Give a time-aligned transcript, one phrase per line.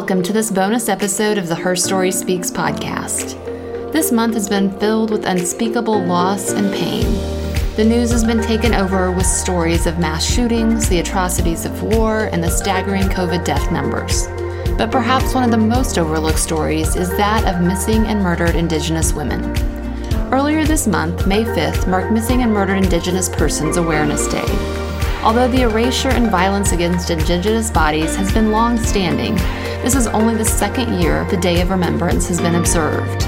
[0.00, 3.34] welcome to this bonus episode of the Her Story Speaks podcast.
[3.92, 7.04] This month has been filled with unspeakable loss and pain.
[7.76, 12.30] The news has been taken over with stories of mass shootings, the atrocities of war,
[12.32, 14.26] and the staggering COVID death numbers.
[14.78, 19.12] But perhaps one of the most overlooked stories is that of missing and murdered Indigenous
[19.12, 19.54] women.
[20.32, 24.80] Earlier this month, May 5th, marked Missing and Murdered Indigenous Persons Awareness Day.
[25.22, 29.38] Although the erasure and violence against Indigenous bodies has been long standing,
[29.82, 33.20] this is only the second year the Day of Remembrance has been observed.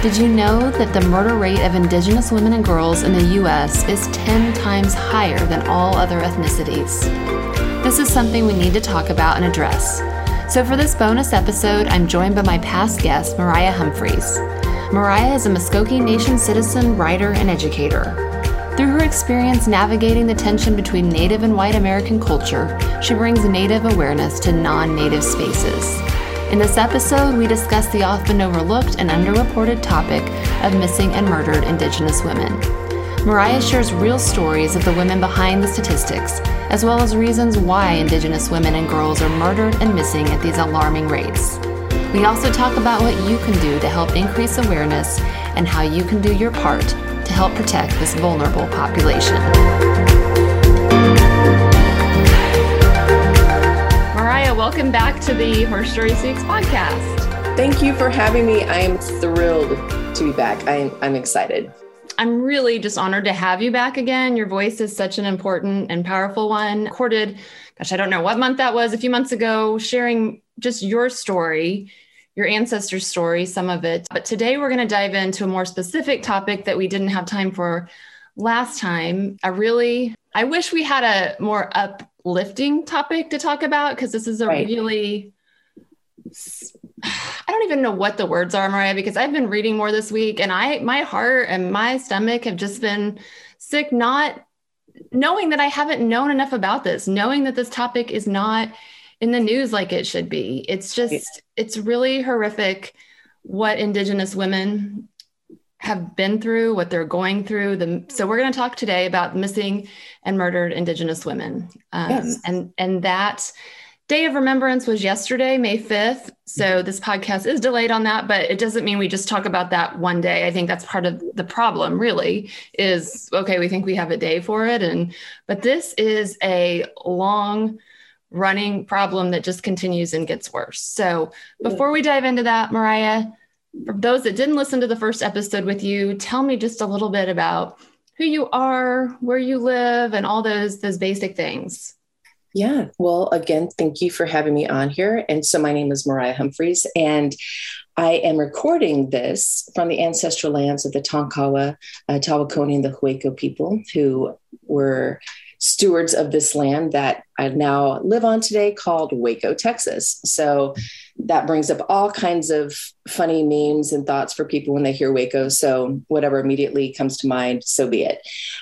[0.00, 3.86] Did you know that the murder rate of Indigenous women and girls in the U.S.
[3.88, 7.02] is 10 times higher than all other ethnicities?
[7.82, 9.98] This is something we need to talk about and address.
[10.52, 14.38] So, for this bonus episode, I'm joined by my past guest, Mariah Humphreys.
[14.92, 18.37] Mariah is a Muskogee Nation citizen, writer, and educator.
[18.78, 23.84] Through her experience navigating the tension between Native and white American culture, she brings Native
[23.86, 26.00] awareness to non Native spaces.
[26.52, 30.22] In this episode, we discuss the often overlooked and underreported topic
[30.62, 32.56] of missing and murdered Indigenous women.
[33.26, 36.38] Mariah shares real stories of the women behind the statistics,
[36.70, 40.58] as well as reasons why Indigenous women and girls are murdered and missing at these
[40.58, 41.58] alarming rates.
[42.14, 45.18] We also talk about what you can do to help increase awareness
[45.56, 46.94] and how you can do your part
[47.28, 49.36] to help protect this vulnerable population.
[54.16, 57.56] Mariah, welcome back to the Her Story podcast.
[57.56, 58.64] Thank you for having me.
[58.64, 59.70] I am thrilled
[60.16, 60.66] to be back.
[60.66, 61.72] I'm, I'm excited.
[62.16, 64.36] I'm really just honored to have you back again.
[64.36, 66.84] Your voice is such an important and powerful one.
[66.84, 67.38] Recorded,
[67.76, 71.10] gosh, I don't know what month that was, a few months ago, sharing just your
[71.10, 71.92] story
[72.38, 74.06] your ancestors' story, some of it.
[74.12, 77.26] But today we're going to dive into a more specific topic that we didn't have
[77.26, 77.88] time for
[78.36, 79.38] last time.
[79.42, 84.28] I really, I wish we had a more uplifting topic to talk about because this
[84.28, 84.68] is a right.
[84.68, 85.32] really,
[87.02, 90.12] I don't even know what the words are, Mariah, because I've been reading more this
[90.12, 93.18] week and I, my heart and my stomach have just been
[93.58, 94.46] sick, not
[95.10, 98.68] knowing that I haven't known enough about this, knowing that this topic is not
[99.20, 100.64] in the news like it should be.
[100.68, 102.94] It's just, it's really horrific
[103.42, 105.08] what Indigenous women
[105.78, 107.76] have been through, what they're going through.
[107.76, 109.88] The, so we're going to talk today about missing
[110.24, 111.68] and murdered Indigenous women.
[111.92, 112.40] Um, yes.
[112.44, 113.52] And, and that
[114.08, 116.30] Day of Remembrance was yesterday, May 5th.
[116.46, 119.68] So this podcast is delayed on that, but it doesn't mean we just talk about
[119.70, 120.46] that one day.
[120.46, 124.16] I think that's part of the problem really is okay, we think we have a
[124.16, 124.82] day for it.
[124.82, 125.14] And
[125.46, 127.80] but this is a long
[128.30, 130.82] running problem that just continues and gets worse.
[130.82, 131.32] So,
[131.62, 133.24] before we dive into that, Mariah,
[133.86, 136.86] for those that didn't listen to the first episode with you, tell me just a
[136.86, 137.78] little bit about
[138.16, 141.94] who you are, where you live, and all those those basic things.
[142.54, 142.88] Yeah.
[142.98, 145.24] Well, again, thank you for having me on here.
[145.28, 147.34] And so my name is Mariah Humphreys, and
[147.96, 151.76] I am recording this from the ancestral lands of the Tonkawa,
[152.08, 154.36] uh, Tawakoni, and the Hueco people who
[154.66, 155.20] were
[155.58, 160.20] stewards of this land that I now live on today called Waco, Texas.
[160.24, 160.74] So
[161.18, 162.76] that brings up all kinds of
[163.08, 165.48] funny memes and thoughts for people when they hear Waco.
[165.48, 168.20] So whatever immediately comes to mind, so be it.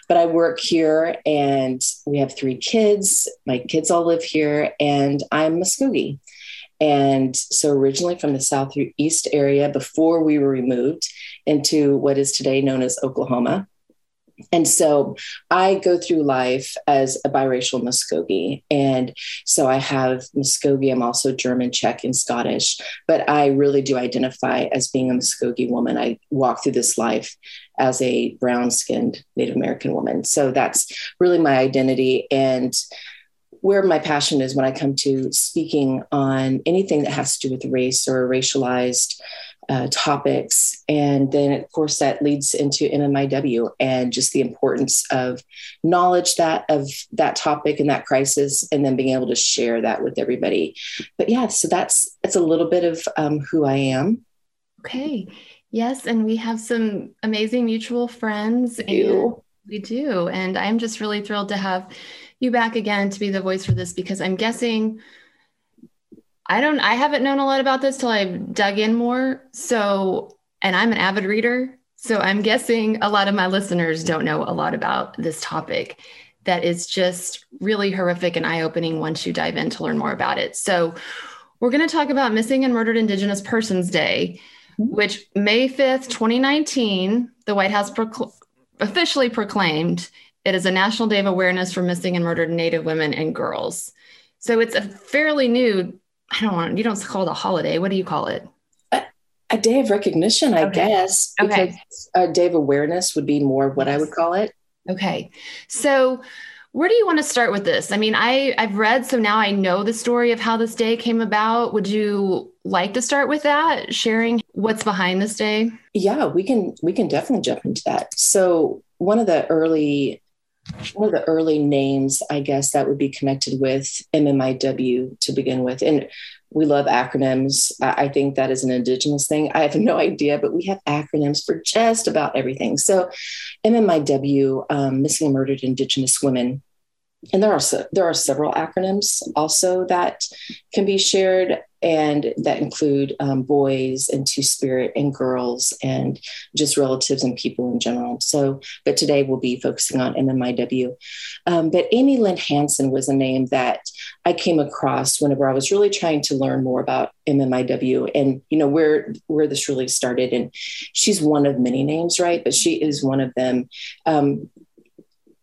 [0.09, 3.29] But I work here and we have three kids.
[3.47, 6.19] My kids all live here and I'm Muskogee.
[6.81, 11.09] And so originally from the southeast area before we were removed
[11.47, 13.69] into what is today known as Oklahoma.
[14.53, 15.17] And so
[15.51, 18.63] I go through life as a biracial Muskogee.
[18.71, 19.15] And
[19.45, 24.65] so I have Muskogee, I'm also German, Czech, and Scottish, but I really do identify
[24.73, 25.97] as being a Muskogee woman.
[25.97, 27.37] I walk through this life
[27.79, 30.25] as a brown skinned Native American woman.
[30.25, 30.87] So that's
[31.21, 32.27] really my identity.
[32.31, 32.75] And
[33.61, 37.55] where my passion is when I come to speaking on anything that has to do
[37.55, 39.21] with race or racialized
[39.69, 40.82] uh, topics.
[40.88, 45.43] And then, of course, that leads into MMIW and just the importance of
[45.82, 50.02] knowledge that of that topic and that crisis, and then being able to share that
[50.02, 50.76] with everybody.
[51.19, 54.25] But yeah, so that's that's a little bit of um, who I am.
[54.81, 55.29] Okay.
[55.70, 58.81] Yes, and we have some amazing mutual friends.
[59.69, 61.93] We do, and I'm just really thrilled to have
[62.38, 65.00] you back again to be the voice for this because I'm guessing
[66.48, 69.43] I don't, I haven't known a lot about this till I've dug in more.
[69.52, 71.76] So, and I'm an avid reader.
[71.96, 76.00] So I'm guessing a lot of my listeners don't know a lot about this topic
[76.46, 80.12] that is just really horrific and eye opening once you dive in to learn more
[80.12, 80.56] about it.
[80.56, 80.94] So,
[81.58, 84.40] we're going to talk about Missing and Murdered Indigenous Persons Day,
[84.78, 84.94] mm-hmm.
[84.94, 88.34] which May 5th, 2019, the White House procl-
[88.78, 90.08] officially proclaimed
[90.44, 93.93] it is a national day of awareness for missing and murdered Native women and girls.
[94.38, 95.98] So, it's a fairly new
[96.31, 97.78] I don't want you don't call it a holiday.
[97.78, 98.46] What do you call it?
[98.93, 99.02] A,
[99.50, 100.87] a day of recognition, I Okay.
[100.87, 101.34] guess.
[101.40, 101.67] Okay.
[101.67, 104.52] Because a day of awareness would be more what I would call it.
[104.90, 105.31] Okay.
[105.69, 106.20] So
[106.73, 107.90] where do you want to start with this?
[107.90, 110.96] I mean, I I've read so now I know the story of how this day
[110.96, 111.73] came about.
[111.73, 115.70] Would you like to start with that, sharing what's behind this day?
[115.94, 118.19] Yeah, we can we can definitely jump into that.
[118.19, 120.20] So one of the early
[120.95, 125.63] one of the early names, I guess, that would be connected with MMIW to begin
[125.63, 125.83] with.
[125.83, 126.09] And
[126.51, 127.73] we love acronyms.
[127.81, 129.51] I think that is an indigenous thing.
[129.53, 132.79] I have no idea, but we have acronyms for just about everything.
[132.79, 133.11] So
[133.65, 136.63] MMIW, um, Missing and Murdered Indigenous Women.
[137.33, 137.61] And there are
[137.93, 140.23] there are several acronyms also that
[140.73, 146.19] can be shared, and that include um, boys and Two Spirit and girls and
[146.56, 148.19] just relatives and people in general.
[148.21, 150.97] So, but today we'll be focusing on MMIW.
[151.47, 153.88] Um, but Amy Lynn Hansen was a name that
[154.25, 158.59] I came across whenever I was really trying to learn more about MMIW and you
[158.59, 160.32] know where where this really started.
[160.32, 162.43] And she's one of many names, right?
[162.43, 163.69] But she is one of them.
[164.06, 164.50] Um,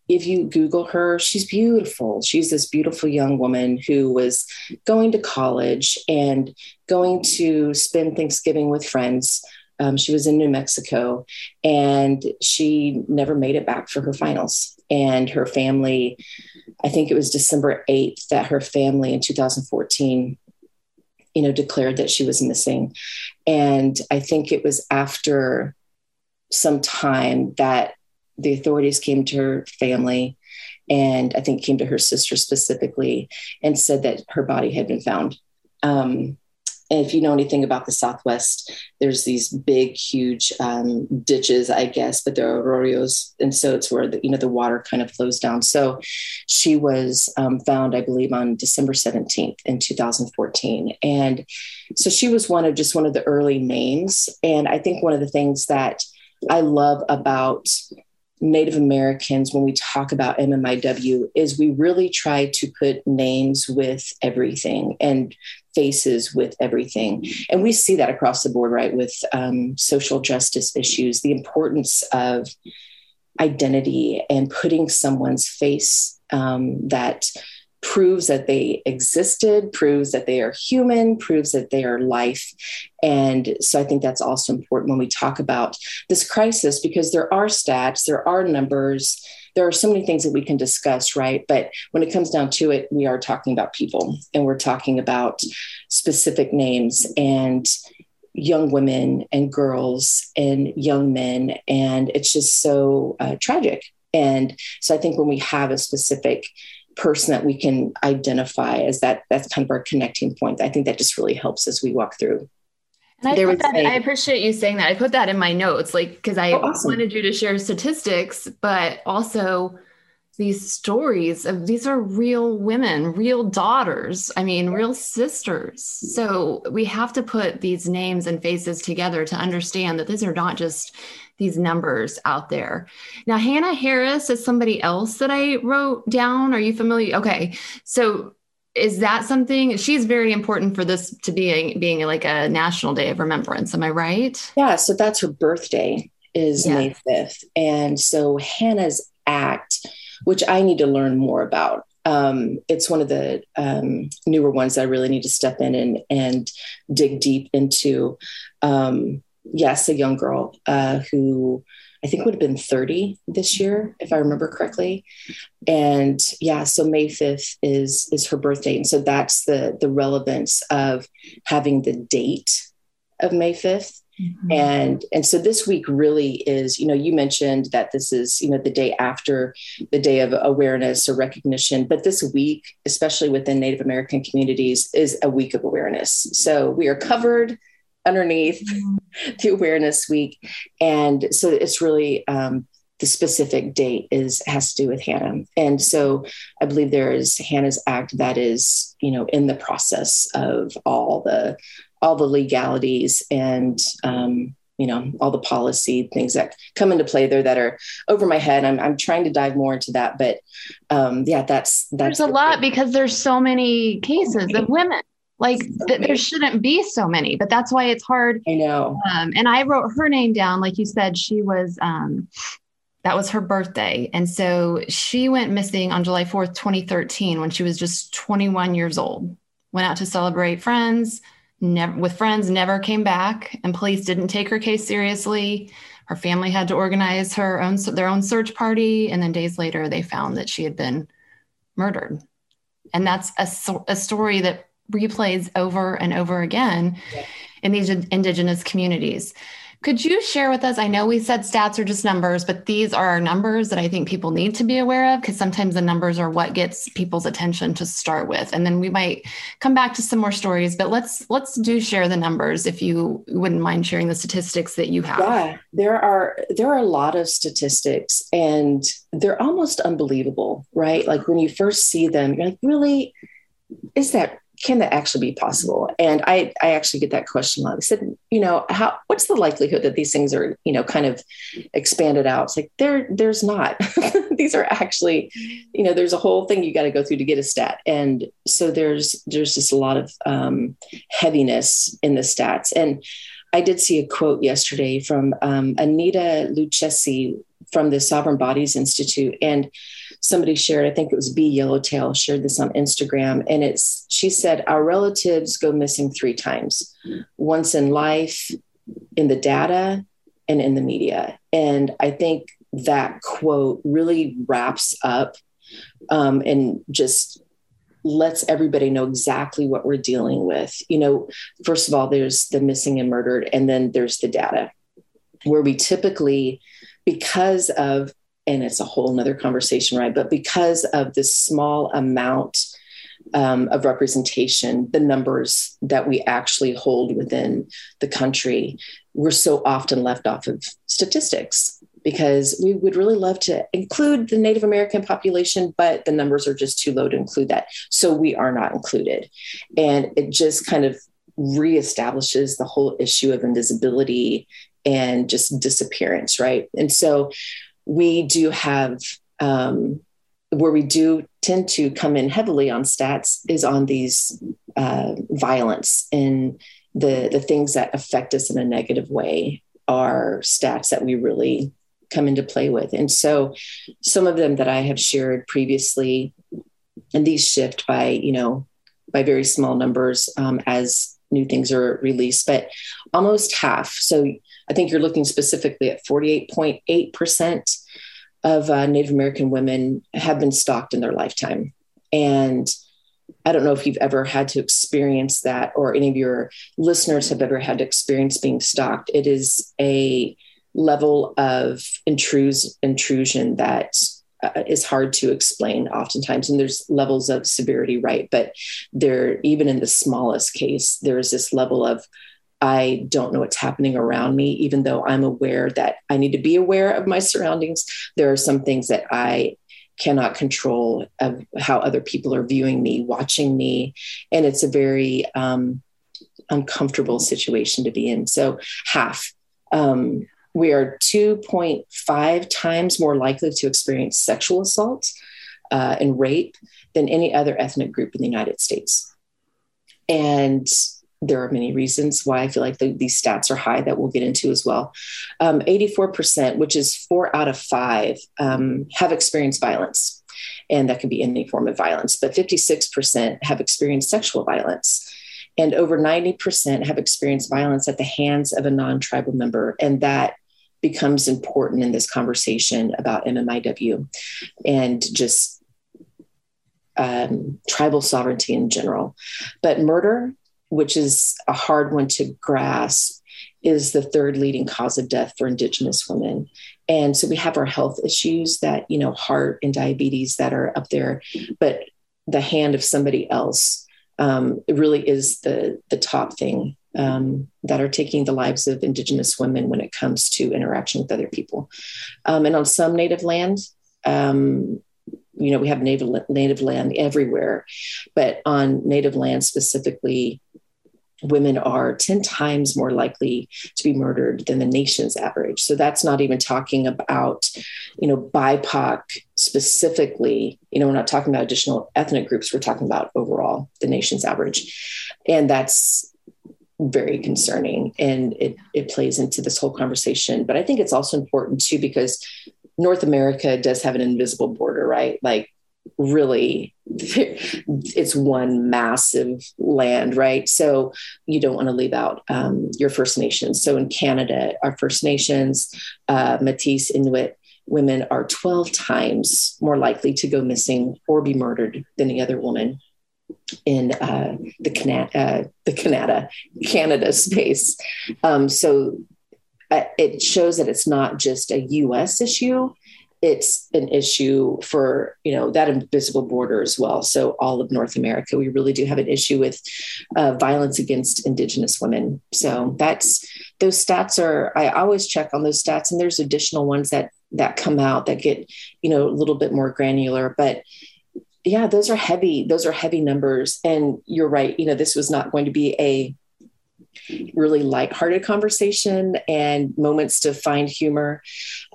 [0.08, 2.20] if you Google her, she's beautiful.
[2.22, 4.46] She's this beautiful young woman who was
[4.86, 6.54] going to college and
[6.88, 9.42] going to spend Thanksgiving with friends.
[9.80, 11.24] Um, she was in New Mexico
[11.64, 14.78] and she never made it back for her finals.
[14.90, 16.18] And her family,
[16.84, 20.36] I think it was December 8th that her family in 2014,
[21.34, 22.94] you know, declared that she was missing.
[23.46, 25.74] And I think it was after
[26.52, 27.94] some time that
[28.38, 30.36] the authorities came to her family
[30.88, 33.28] and I think came to her sister specifically
[33.62, 35.36] and said that her body had been found.
[35.82, 36.38] Um,
[36.90, 38.70] and if you know anything about the Southwest,
[39.00, 43.90] there's these big, huge um, ditches, I guess, but there are arroyos, and so it's
[43.90, 45.62] where the, you know the water kind of flows down.
[45.62, 46.00] So
[46.46, 51.46] she was um, found, I believe, on December 17th in 2014, and
[51.96, 54.28] so she was one of just one of the early names.
[54.42, 56.02] And I think one of the things that
[56.50, 57.66] I love about
[58.40, 64.12] Native Americans when we talk about MMIW is we really try to put names with
[64.22, 65.34] everything and
[65.74, 67.26] faces with everything.
[67.48, 68.94] And we see that across the board, right?
[68.94, 72.48] With um, social justice issues, the importance of
[73.40, 77.26] identity and putting someone's face um, that
[77.84, 82.52] proves that they existed, proves that they are human, proves that they are life.
[83.02, 85.76] And so I think that's also important when we talk about
[86.08, 89.22] this crisis because there are stats, there are numbers,
[89.54, 91.44] there are so many things that we can discuss, right?
[91.46, 94.98] But when it comes down to it, we are talking about people and we're talking
[94.98, 95.42] about
[95.90, 97.66] specific names and
[98.32, 101.58] young women and girls and young men.
[101.68, 103.84] And it's just so uh, tragic.
[104.14, 106.46] And so I think when we have a specific
[106.96, 110.86] person that we can identify as that that's kind of our connecting point i think
[110.86, 112.48] that just really helps as we walk through
[113.22, 114.88] And I, that, a- I appreciate you saying that.
[114.88, 116.90] I put that in my notes, like because I Oh, awesome.
[116.90, 119.78] wanted you to share statistics, but also
[120.36, 124.32] these stories of these are real women, real daughters.
[124.36, 125.82] I mean, real sisters.
[125.84, 130.34] So we have to put these names and faces together to understand that these are
[130.34, 130.94] not just
[131.38, 132.86] these numbers out there.
[133.26, 136.54] Now, Hanna Harris is somebody else that I wrote down.
[136.54, 137.16] Are you familiar?
[137.16, 138.34] Okay, so
[138.74, 143.08] is that something she's very important for this to being being like a national day
[143.10, 146.74] of remembrance am i right yeah so that's her birthday is Yeah.
[146.74, 149.86] may 5th and so hanna's act
[150.24, 154.74] which i need to learn more about um, it's one of the um, newer ones
[154.74, 156.50] that i really need to step in and, and
[156.92, 158.18] dig deep into
[158.60, 161.62] um, yes a young girl uh, who
[162.04, 165.04] i think would have been 30 this year if i remember correctly.
[165.66, 168.76] And yeah so may 5th is is her birthday.
[168.76, 171.06] And so that's the the relevance of
[171.46, 172.68] having the date
[173.20, 174.00] of may 5th
[174.50, 178.48] and and so this week really is you know you mentioned that this is you
[178.48, 179.54] know the day after
[179.90, 181.86] the day of awareness or recognition.
[181.86, 186.28] But this week especially within native american communities is a week of awareness.
[186.32, 187.58] So we are covered
[188.06, 188.62] underneath
[189.42, 190.38] the awareness week.
[190.80, 192.66] And so it's really um,
[193.00, 195.44] the specific date is has to do with hanna.
[195.56, 196.24] And so
[196.62, 201.22] i believe there is hanna's act that is you know in the process of all
[201.22, 201.56] the
[202.00, 207.26] all the legalities and um, you know all the policy things that come into play
[207.26, 208.64] there that are over my head.
[208.64, 210.38] I'm, I'm trying to dive more into that but
[210.90, 215.02] um, yeah that's that's there's a lot because there's so many cases of women
[215.38, 219.32] like th- there shouldn't be so many but that's why it's hard i know um,
[219.36, 222.28] and i wrote her name down like you said she was um,
[223.02, 227.62] that was her birthday and so she went missing on july 4th 2013 when she
[227.62, 229.36] was just 21 years old
[229.74, 231.20] went out to celebrate friends,
[231.60, 235.70] never with friends, never came back, and police didn't take her case seriously.
[236.06, 239.88] Her family had to organize her own their own search party, and then days later,
[239.88, 241.08] they found that she had been
[241.76, 242.20] murdered.
[242.94, 243.48] And that's a,
[243.88, 247.24] a story that replays over and over again yeah.
[247.62, 249.34] in these indigenous communities.
[249.84, 250.78] Could you share with us?
[250.78, 253.86] I know we said stats are just numbers, but these are our numbers that I
[253.86, 257.26] think people need to be aware of because sometimes the numbers are what gets people's
[257.26, 258.54] attention to start with.
[258.54, 259.26] And then we might
[259.60, 263.26] come back to some more stories, but let's let's do share the numbers if you
[263.28, 265.18] wouldn't mind sharing the statistics that you have.
[265.18, 271.06] Yeah, there are there are a lot of statistics and they're almost unbelievable, right?
[271.06, 273.12] Like when you first see them, you're like, really?
[273.94, 275.90] Is that can that actually be possible?
[275.98, 277.76] And I, I actually get that question a lot.
[277.76, 281.04] I said, you know, how, what's the likelihood that these things are, you know, kind
[281.04, 281.22] of
[281.74, 282.44] expanded out?
[282.44, 283.78] It's like there, there's not.
[284.36, 285.30] these are actually,
[285.72, 287.80] you know, there's a whole thing you got to go through to get a stat,
[287.86, 290.76] and so there's there's just a lot of um,
[291.10, 292.72] heaviness in the stats.
[292.74, 293.04] And
[293.52, 297.38] I did see a quote yesterday from um, Annita Lucchesi
[297.72, 299.70] from the Sovereign Bodies Institute, and
[300.24, 303.44] somebody shared, I think it was B Yellowtail shared this on Instagram.
[303.46, 306.96] And it's, she said, our relatives go missing three times
[307.36, 308.50] once in life,
[309.16, 310.06] in the data,
[310.48, 311.38] and in the media.
[311.52, 315.34] And I think that quote really wraps up
[316.08, 317.42] um, and just
[318.02, 320.74] lets everybody know exactly what we're dealing with.
[320.88, 321.28] You know,
[321.66, 324.70] first of all, there's the missing and murdered, and then there's the data,
[325.44, 326.62] where we typically,
[327.04, 328.10] because of
[328.46, 330.14] and it's a whole nother conversation, right?
[330.14, 332.58] But because of this small amount
[333.32, 337.68] um, of representation, the numbers that we actually hold within
[338.00, 338.78] the country,
[339.14, 344.36] we're so often left off of statistics because we would really love to include the
[344.36, 347.66] Native American population, but the numbers are just too low to include that.
[347.90, 349.30] So we are not included.
[349.78, 350.98] And it just kind of
[351.38, 354.46] reestablishes the whole issue of invisibility
[354.84, 356.68] and just disappearance, right?
[356.76, 357.30] And so
[357.86, 359.00] we do have
[359.40, 360.00] um,
[360.50, 364.42] where we do tend to come in heavily on stats is on these
[364.76, 366.60] uh, violence and
[366.94, 371.72] the the things that affect us in a negative way are stats that we really
[372.10, 372.92] come into play with.
[372.92, 373.54] And so
[374.00, 376.32] some of them that i have shared previously
[377.12, 378.66] and these shift by you know
[379.12, 382.68] by very small numbers um, as new things are released but
[383.12, 383.92] almost half.
[383.92, 384.34] So
[384.70, 387.78] I think you're looking specifically at 48.8%
[388.44, 391.72] of uh, Native American women have been stalked in their lifetime.
[392.12, 392.68] And
[393.44, 397.30] I don't know if you've ever had to experience that or any of your listeners
[397.30, 399.10] have ever had to experience being stalked.
[399.14, 400.36] It is a
[400.74, 403.94] level of intrus- intrusion that
[404.42, 408.52] uh, is hard to explain oftentimes and there's levels of severity right but
[408.92, 412.04] there even in the smallest case there's this level of
[412.60, 416.38] I don't know what's happening around me, even though I'm aware that I need to
[416.38, 417.84] be aware of my surroundings.
[418.16, 419.56] There are some things that I
[419.98, 423.94] cannot control of how other people are viewing me, watching me.
[424.32, 425.82] And it's a very um,
[426.50, 428.26] uncomfortable situation to be in.
[428.26, 429.32] So, half.
[429.72, 435.10] Um, we are 2.5 times more likely to experience sexual assault
[435.72, 436.56] uh, and rape
[436.94, 439.12] than any other ethnic group in the United States.
[440.08, 440.66] And
[441.26, 444.10] there are many reasons why I feel like the, these stats are high that we'll
[444.10, 444.92] get into as well.
[445.40, 450.22] Um, 84%, which is four out of five, um, have experienced violence.
[450.70, 455.10] And that can be any form of violence, but 56% have experienced sexual violence.
[455.56, 459.76] And over 90% have experienced violence at the hands of a non tribal member.
[459.80, 460.34] And that
[460.82, 464.06] becomes important in this conversation about MMIW
[464.66, 465.62] and just
[466.96, 469.16] um, tribal sovereignty in general.
[469.62, 470.34] But murder
[470.74, 473.22] which is a hard one to grasp,
[473.62, 476.48] is the third leading cause of death for Indigenous women.
[476.88, 480.76] And so we have our health issues that, you know, heart and diabetes that are
[480.76, 481.22] up there,
[481.58, 481.80] but
[482.26, 483.86] the hand of somebody else
[484.18, 489.38] um, really is the, the top thing um, that are taking the lives of Indigenous
[489.38, 491.70] women when it comes to interaction with other people.
[492.24, 493.58] Um, and on some Native land,
[494.04, 494.80] um,
[495.36, 497.66] you know, we have native native land everywhere,
[498.14, 500.40] but on native land specifically,
[501.24, 505.62] women are 10 times more likely to be murdered than the nation's average.
[505.62, 507.48] So that's not even talking about,
[507.98, 509.02] you know, BIPOC
[509.36, 510.58] specifically.
[510.70, 514.24] You know, we're not talking about additional ethnic groups, we're talking about overall the nation's
[514.24, 515.10] average.
[515.26, 516.10] And that's
[516.80, 520.44] very concerning and it, it plays into this whole conversation.
[520.44, 522.24] But I think it's also important too because
[522.76, 525.20] North America does have an invisible border, right?
[525.22, 525.53] Like
[525.98, 530.92] really it's one massive land right so
[531.26, 535.04] you don't want to leave out um, your first nations so in canada our first
[535.04, 535.72] nations
[536.08, 541.84] uh, Métis inuit women are 12 times more likely to go missing or be murdered
[541.96, 542.78] than the other woman
[543.64, 546.28] in uh, the Canada, uh, the Canada,
[546.64, 547.76] Canada space.
[548.22, 548.98] Um, so
[549.70, 552.20] uh, it shows that it's not just a U.S.
[552.20, 552.74] issue;
[553.24, 557.02] it's an issue for you know that invisible border as well.
[557.02, 559.62] So all of North America, we really do have an issue with
[560.14, 562.20] uh, violence against Indigenous women.
[562.34, 563.26] So that's
[563.60, 564.52] those stats are.
[564.54, 568.20] I always check on those stats, and there's additional ones that that come out that
[568.20, 568.52] get
[568.82, 570.62] you know a little bit more granular, but
[571.46, 575.10] yeah those are heavy those are heavy numbers and you're right you know this was
[575.10, 576.14] not going to be a
[577.34, 581.22] really light-hearted conversation and moments to find humor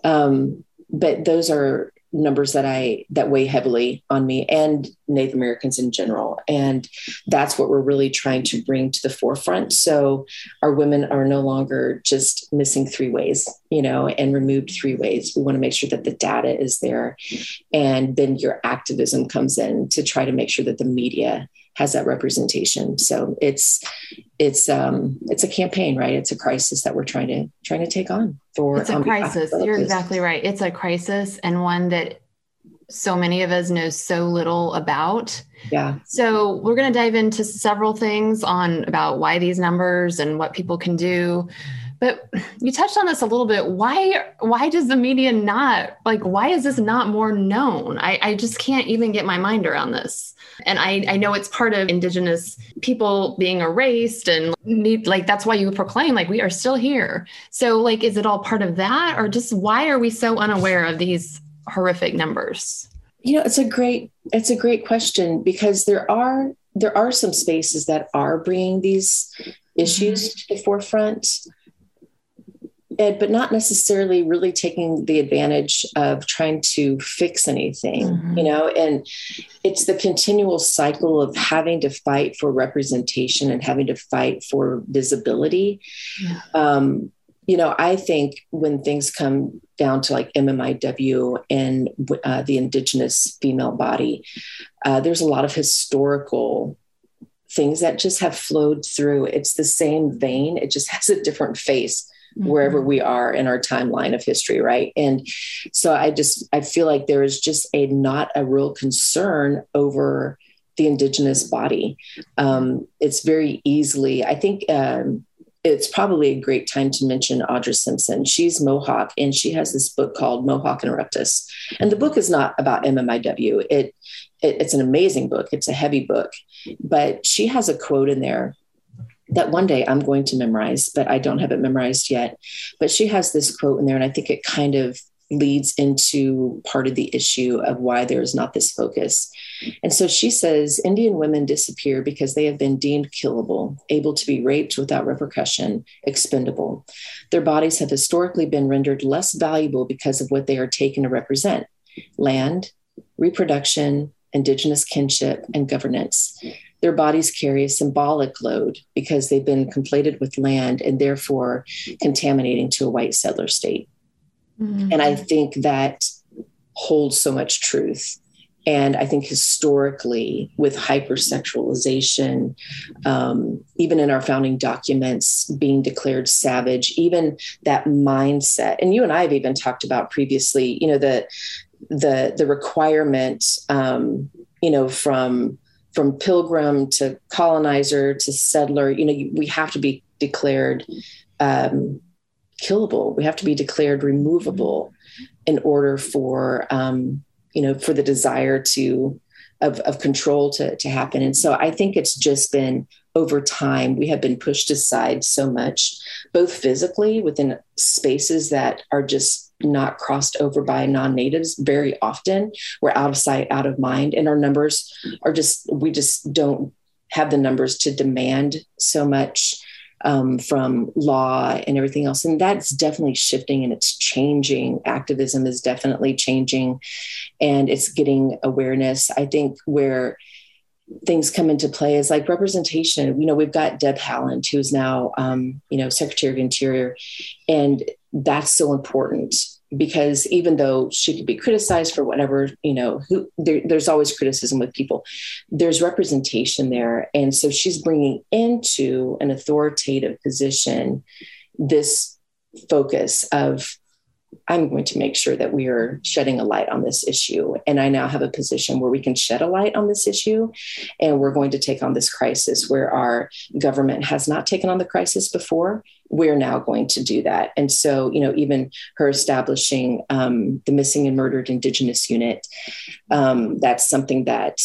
[0.03, 5.77] um, but those are numbers that I that weigh heavily on me and Native Americans
[5.77, 6.39] in general.
[6.47, 6.87] And
[7.27, 9.73] that's what we're really trying to bring to the forefront.
[9.73, 10.25] So
[10.61, 15.33] our women are no longer just missing three ways, you know, and removed three ways.
[15.35, 17.15] We want to make sure that the data is there.
[17.73, 21.47] And then your activism comes in to try to make sure that the media
[21.79, 22.97] has that representation.
[22.97, 23.81] So it's
[24.37, 26.13] it's um it's a campaign, right?
[26.13, 29.53] It's a crisis that we're trying to trying to take on for It's a crisis.
[29.57, 30.43] You're exactly right.
[30.43, 32.19] It's a crisis and one that
[32.89, 35.41] so many of us know so little about.
[35.71, 35.99] Yeah.
[36.05, 40.51] So we're going to dive into several things on about why these numbers and what
[40.51, 41.47] people can do.
[41.99, 42.29] But
[42.59, 43.65] you touched on this a little bit.
[43.65, 47.97] Why why does the media not like why is this not more known?
[47.97, 50.33] I, I just can't even get my mind around this.
[50.65, 55.45] And I, I know it's part of indigenous people being erased and need like that's
[55.45, 57.27] why you proclaim like we are still here.
[57.49, 60.85] So like is it all part of that or just why are we so unaware
[60.85, 62.87] of these horrific numbers?
[63.21, 67.33] You know, it's a great it's a great question because there are there are some
[67.33, 69.33] spaces that are bringing these
[69.75, 70.37] issues mm-hmm.
[70.37, 71.27] to the forefront
[72.99, 78.37] but not necessarily really taking the advantage of trying to fix anything, mm-hmm.
[78.37, 79.07] you know, and
[79.63, 84.83] it's the continual cycle of having to fight for representation and having to fight for
[84.87, 85.79] visibility.
[86.21, 86.41] Yeah.
[86.53, 87.11] Um,
[87.47, 91.89] you know, I think when things come down to like MMIW and
[92.25, 94.25] uh, the Indigenous female body,
[94.85, 96.77] uh, there's a lot of historical
[97.49, 99.25] things that just have flowed through.
[99.25, 102.05] It's the same vein, it just has a different face
[102.37, 102.49] mm-hmm.
[102.49, 105.27] wherever we are in our timeline of history right and
[105.73, 110.37] so i just i feel like there is just a not a real concern over
[110.77, 111.97] the indigenous body
[112.37, 115.25] um, it's very easily i think um,
[115.63, 118.23] it's probably a great time to mention Audra Simpson.
[118.23, 121.45] She's Mohawk and she has this book called Mohawk Interruptus.
[121.79, 123.65] And the book is not about MMIW.
[123.69, 123.93] It,
[124.41, 125.49] it, it's an amazing book.
[125.51, 126.31] It's a heavy book,
[126.79, 128.55] but she has a quote in there
[129.31, 132.37] that one day I'm going to memorize, but I don't have it memorized yet.
[132.79, 134.99] But she has this quote in there, and I think it kind of
[135.31, 139.29] leads into part of the issue of why there is not this focus.
[139.83, 144.25] And so she says Indian women disappear because they have been deemed killable, able to
[144.25, 146.85] be raped without repercussion, expendable.
[147.29, 151.09] Their bodies have historically been rendered less valuable because of what they are taken to
[151.09, 151.67] represent
[152.17, 152.71] land,
[153.17, 156.41] reproduction, indigenous kinship, and governance
[156.81, 161.65] their bodies carry a symbolic load because they've been conflated with land and therefore
[162.01, 163.89] contaminating to a white settler state.
[164.61, 164.93] Mm-hmm.
[164.93, 166.05] And I think that
[166.73, 168.17] holds so much truth.
[168.67, 172.55] And I think historically, with hypersexualization,
[173.05, 179.13] um, even in our founding documents, being declared savage, even that mindset, and you and
[179.13, 181.27] I have even talked about previously, you know, the
[181.89, 184.29] the the requirement, um,
[184.61, 185.57] you know, from
[185.93, 190.85] from pilgrim to colonizer to settler, you know, we have to be declared
[191.39, 192.01] um,
[192.61, 193.15] killable.
[193.15, 194.93] We have to be declared removable
[195.45, 197.23] in order for, um,
[197.53, 199.19] you know, for the desire to
[199.61, 201.21] of, of control to, to happen.
[201.21, 205.51] And so I think it's just been over time, we have been pushed aside so
[205.51, 205.97] much,
[206.31, 212.51] both physically within spaces that are just not crossed over by non-natives very often.
[212.81, 214.91] We're out of sight out of mind and our numbers
[215.23, 216.73] are just we just don't
[217.11, 219.55] have the numbers to demand so much
[220.05, 222.23] um, from law and everything else.
[222.23, 224.81] And that's definitely shifting and it's changing.
[224.85, 226.79] Activism is definitely changing
[227.41, 229.11] and it's getting awareness.
[229.11, 230.17] I think where
[231.05, 233.19] things come into play is like representation.
[233.19, 236.95] You know, we've got Deb Haaland, who's now, um, you know, Secretary of Interior,
[237.47, 239.35] and that's so important
[239.77, 244.17] because even though she could be criticized for whatever you know who there, there's always
[244.17, 245.05] criticism with people
[245.49, 251.03] there's representation there and so she's bringing into an authoritative position
[251.57, 252.17] this
[252.69, 253.77] focus of
[254.47, 257.55] I'm going to make sure that we are shedding a light on this issue.
[257.67, 260.51] And I now have a position where we can shed a light on this issue.
[260.99, 264.79] And we're going to take on this crisis where our government has not taken on
[264.79, 265.83] the crisis before.
[266.09, 267.51] We're now going to do that.
[267.55, 272.47] And so, you know, even her establishing um, the Missing and Murdered Indigenous Unit,
[273.11, 274.59] um, that's something that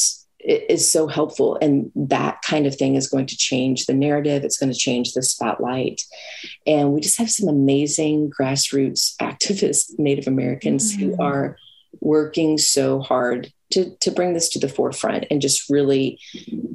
[0.44, 1.58] is so helpful.
[1.60, 5.12] And that kind of thing is going to change the narrative, it's going to change
[5.12, 6.02] the spotlight.
[6.66, 11.10] And we just have some amazing grassroots activists, Native Americans, mm-hmm.
[11.10, 11.56] who are
[12.00, 16.20] working so hard to, to bring this to the forefront and just really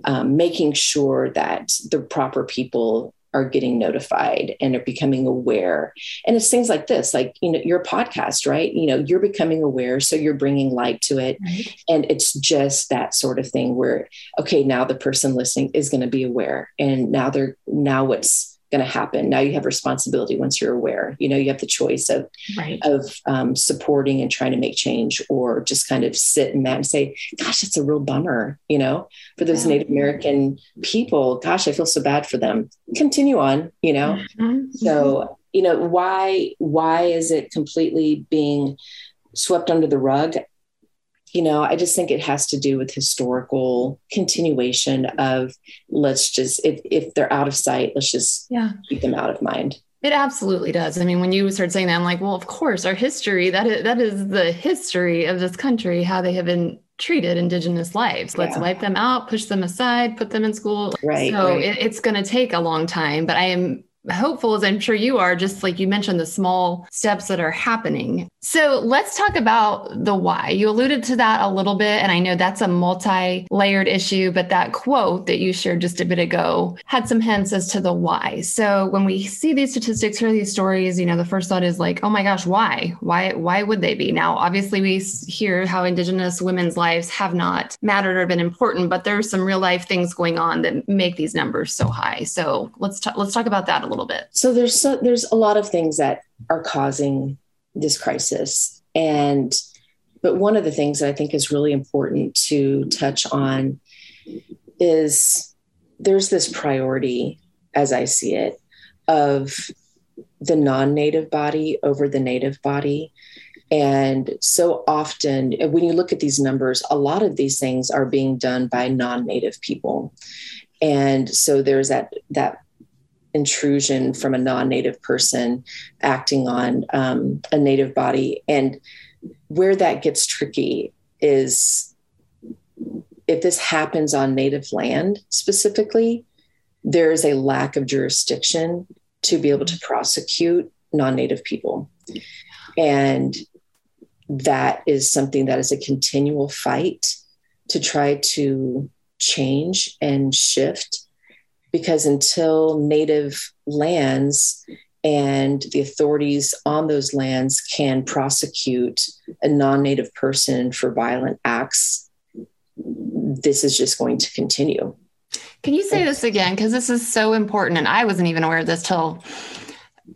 [0.03, 5.93] um, making sure that the proper people are getting notified and are becoming aware.
[6.25, 8.73] And it's things like this like you know your podcast right?
[8.73, 11.37] You know you're becoming aware so you're bringing light to it.
[11.41, 11.75] Right.
[11.87, 16.01] and it's just that sort of thing where okay now the person listening is going
[16.01, 16.69] to be aware.
[16.79, 19.29] And now they're now what's going to happen.
[19.29, 21.15] Now you have responsibility once you're aware.
[21.19, 22.79] You know, you have the choice of right.
[22.83, 26.75] of um, supporting and trying to make change, or just kind of sit in that
[26.75, 29.73] and say, "Gosh, it's a real bummer." You know, for those yeah.
[29.73, 32.69] Native American people, gosh, I feel so bad for them.
[32.95, 33.71] Continue on.
[33.81, 34.71] You know, mm-hmm.
[34.71, 38.77] so you know why why is it completely being
[39.33, 40.35] swept under the rug?
[41.33, 45.53] You know, I just think it has to do with historical continuation of
[45.89, 48.71] let's just if if they're out of sight, let's just yeah.
[48.87, 49.79] keep them out of mind.
[50.01, 50.97] It absolutely does.
[50.97, 53.67] I mean, when you start saying that, I'm like, well, of course, our history that
[53.67, 58.37] is that is the history of this country, how they have been treated indigenous lives.
[58.37, 58.61] Let's yeah.
[58.61, 60.93] wipe them out, push them aside, put them in school.
[61.03, 61.31] Right.
[61.31, 61.63] So right.
[61.63, 64.95] It, it's going to take a long time, but I am hopeful as I'm sure
[64.95, 68.29] you are, just like you mentioned, the small steps that are happening.
[68.41, 70.49] So let's talk about the why.
[70.49, 74.31] You alluded to that a little bit, and I know that's a multi layered issue,
[74.31, 77.81] but that quote that you shared just a bit ago had some hints as to
[77.81, 78.41] the why.
[78.41, 81.79] So when we see these statistics, hear these stories, you know, the first thought is
[81.79, 82.95] like, oh my gosh, why?
[83.01, 84.11] Why, why would they be?
[84.13, 89.03] Now, obviously, we hear how Indigenous women's lives have not mattered or been important, but
[89.03, 92.23] there's some real life things going on that make these numbers so high.
[92.23, 94.27] So let's, t- let's talk about that a little bit.
[94.31, 97.37] So there's, so, there's a lot of things that are causing
[97.75, 98.81] this crisis.
[98.95, 99.53] And,
[100.21, 103.79] but one of the things that I think is really important to touch on
[104.79, 105.55] is
[105.99, 107.39] there's this priority,
[107.73, 108.59] as I see it,
[109.07, 109.53] of
[110.41, 113.11] the non native body over the native body.
[113.71, 118.05] And so often, when you look at these numbers, a lot of these things are
[118.05, 120.13] being done by non native people.
[120.81, 122.59] And so there's that, that
[123.33, 125.63] intrusion from a non-native person
[126.01, 128.41] acting on um, a native body.
[128.47, 128.79] And
[129.47, 131.93] where that gets tricky is
[133.27, 136.25] if this happens on native land specifically
[136.83, 138.87] there is a lack of jurisdiction
[139.21, 141.89] to be able to prosecute non-native people.
[142.77, 143.35] And
[144.29, 147.05] that is something that is a continual fight
[147.69, 148.89] to try to
[149.19, 151.01] change and shift
[151.71, 154.65] because until native lands
[155.03, 159.01] and the authorities on those lands can prosecute
[159.41, 162.09] a non native person for violent acts,
[162.75, 164.95] this is just going to continue.
[165.61, 166.55] Can you say this again?
[166.55, 167.77] Because this is so important.
[167.77, 169.23] And I wasn't even aware of this till,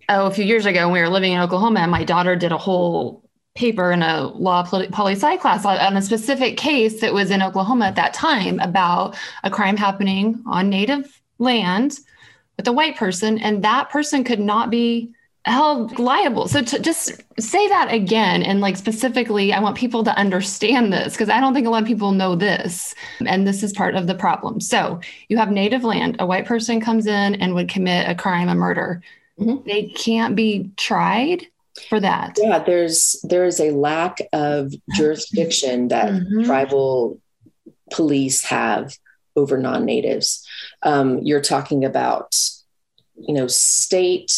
[0.10, 1.82] oh, a few years ago when we were living in Oklahoma.
[1.82, 3.24] And my daughter did a whole
[3.56, 7.86] paper in a law poli sci class on a specific case that was in Oklahoma
[7.86, 12.00] at that time about a crime happening on native land
[12.58, 15.14] with a white person, and that person could not be
[15.46, 16.48] held liable.
[16.48, 21.14] So to just say that again and like specifically I want people to understand this
[21.14, 24.08] because I don't think a lot of people know this and this is part of
[24.08, 24.62] the problem.
[24.62, 28.48] So you have native land, a white person comes in and would commit a crime,
[28.48, 29.02] a murder.
[29.38, 29.68] Mm-hmm.
[29.68, 31.48] They can't be tried
[31.90, 32.38] for that.
[32.38, 36.44] Yeah, there's there is a lack of jurisdiction that mm-hmm.
[36.44, 37.20] tribal
[37.92, 38.98] police have
[39.36, 40.43] over non-natives.
[40.84, 42.36] Um, you're talking about,
[43.16, 44.32] you know, state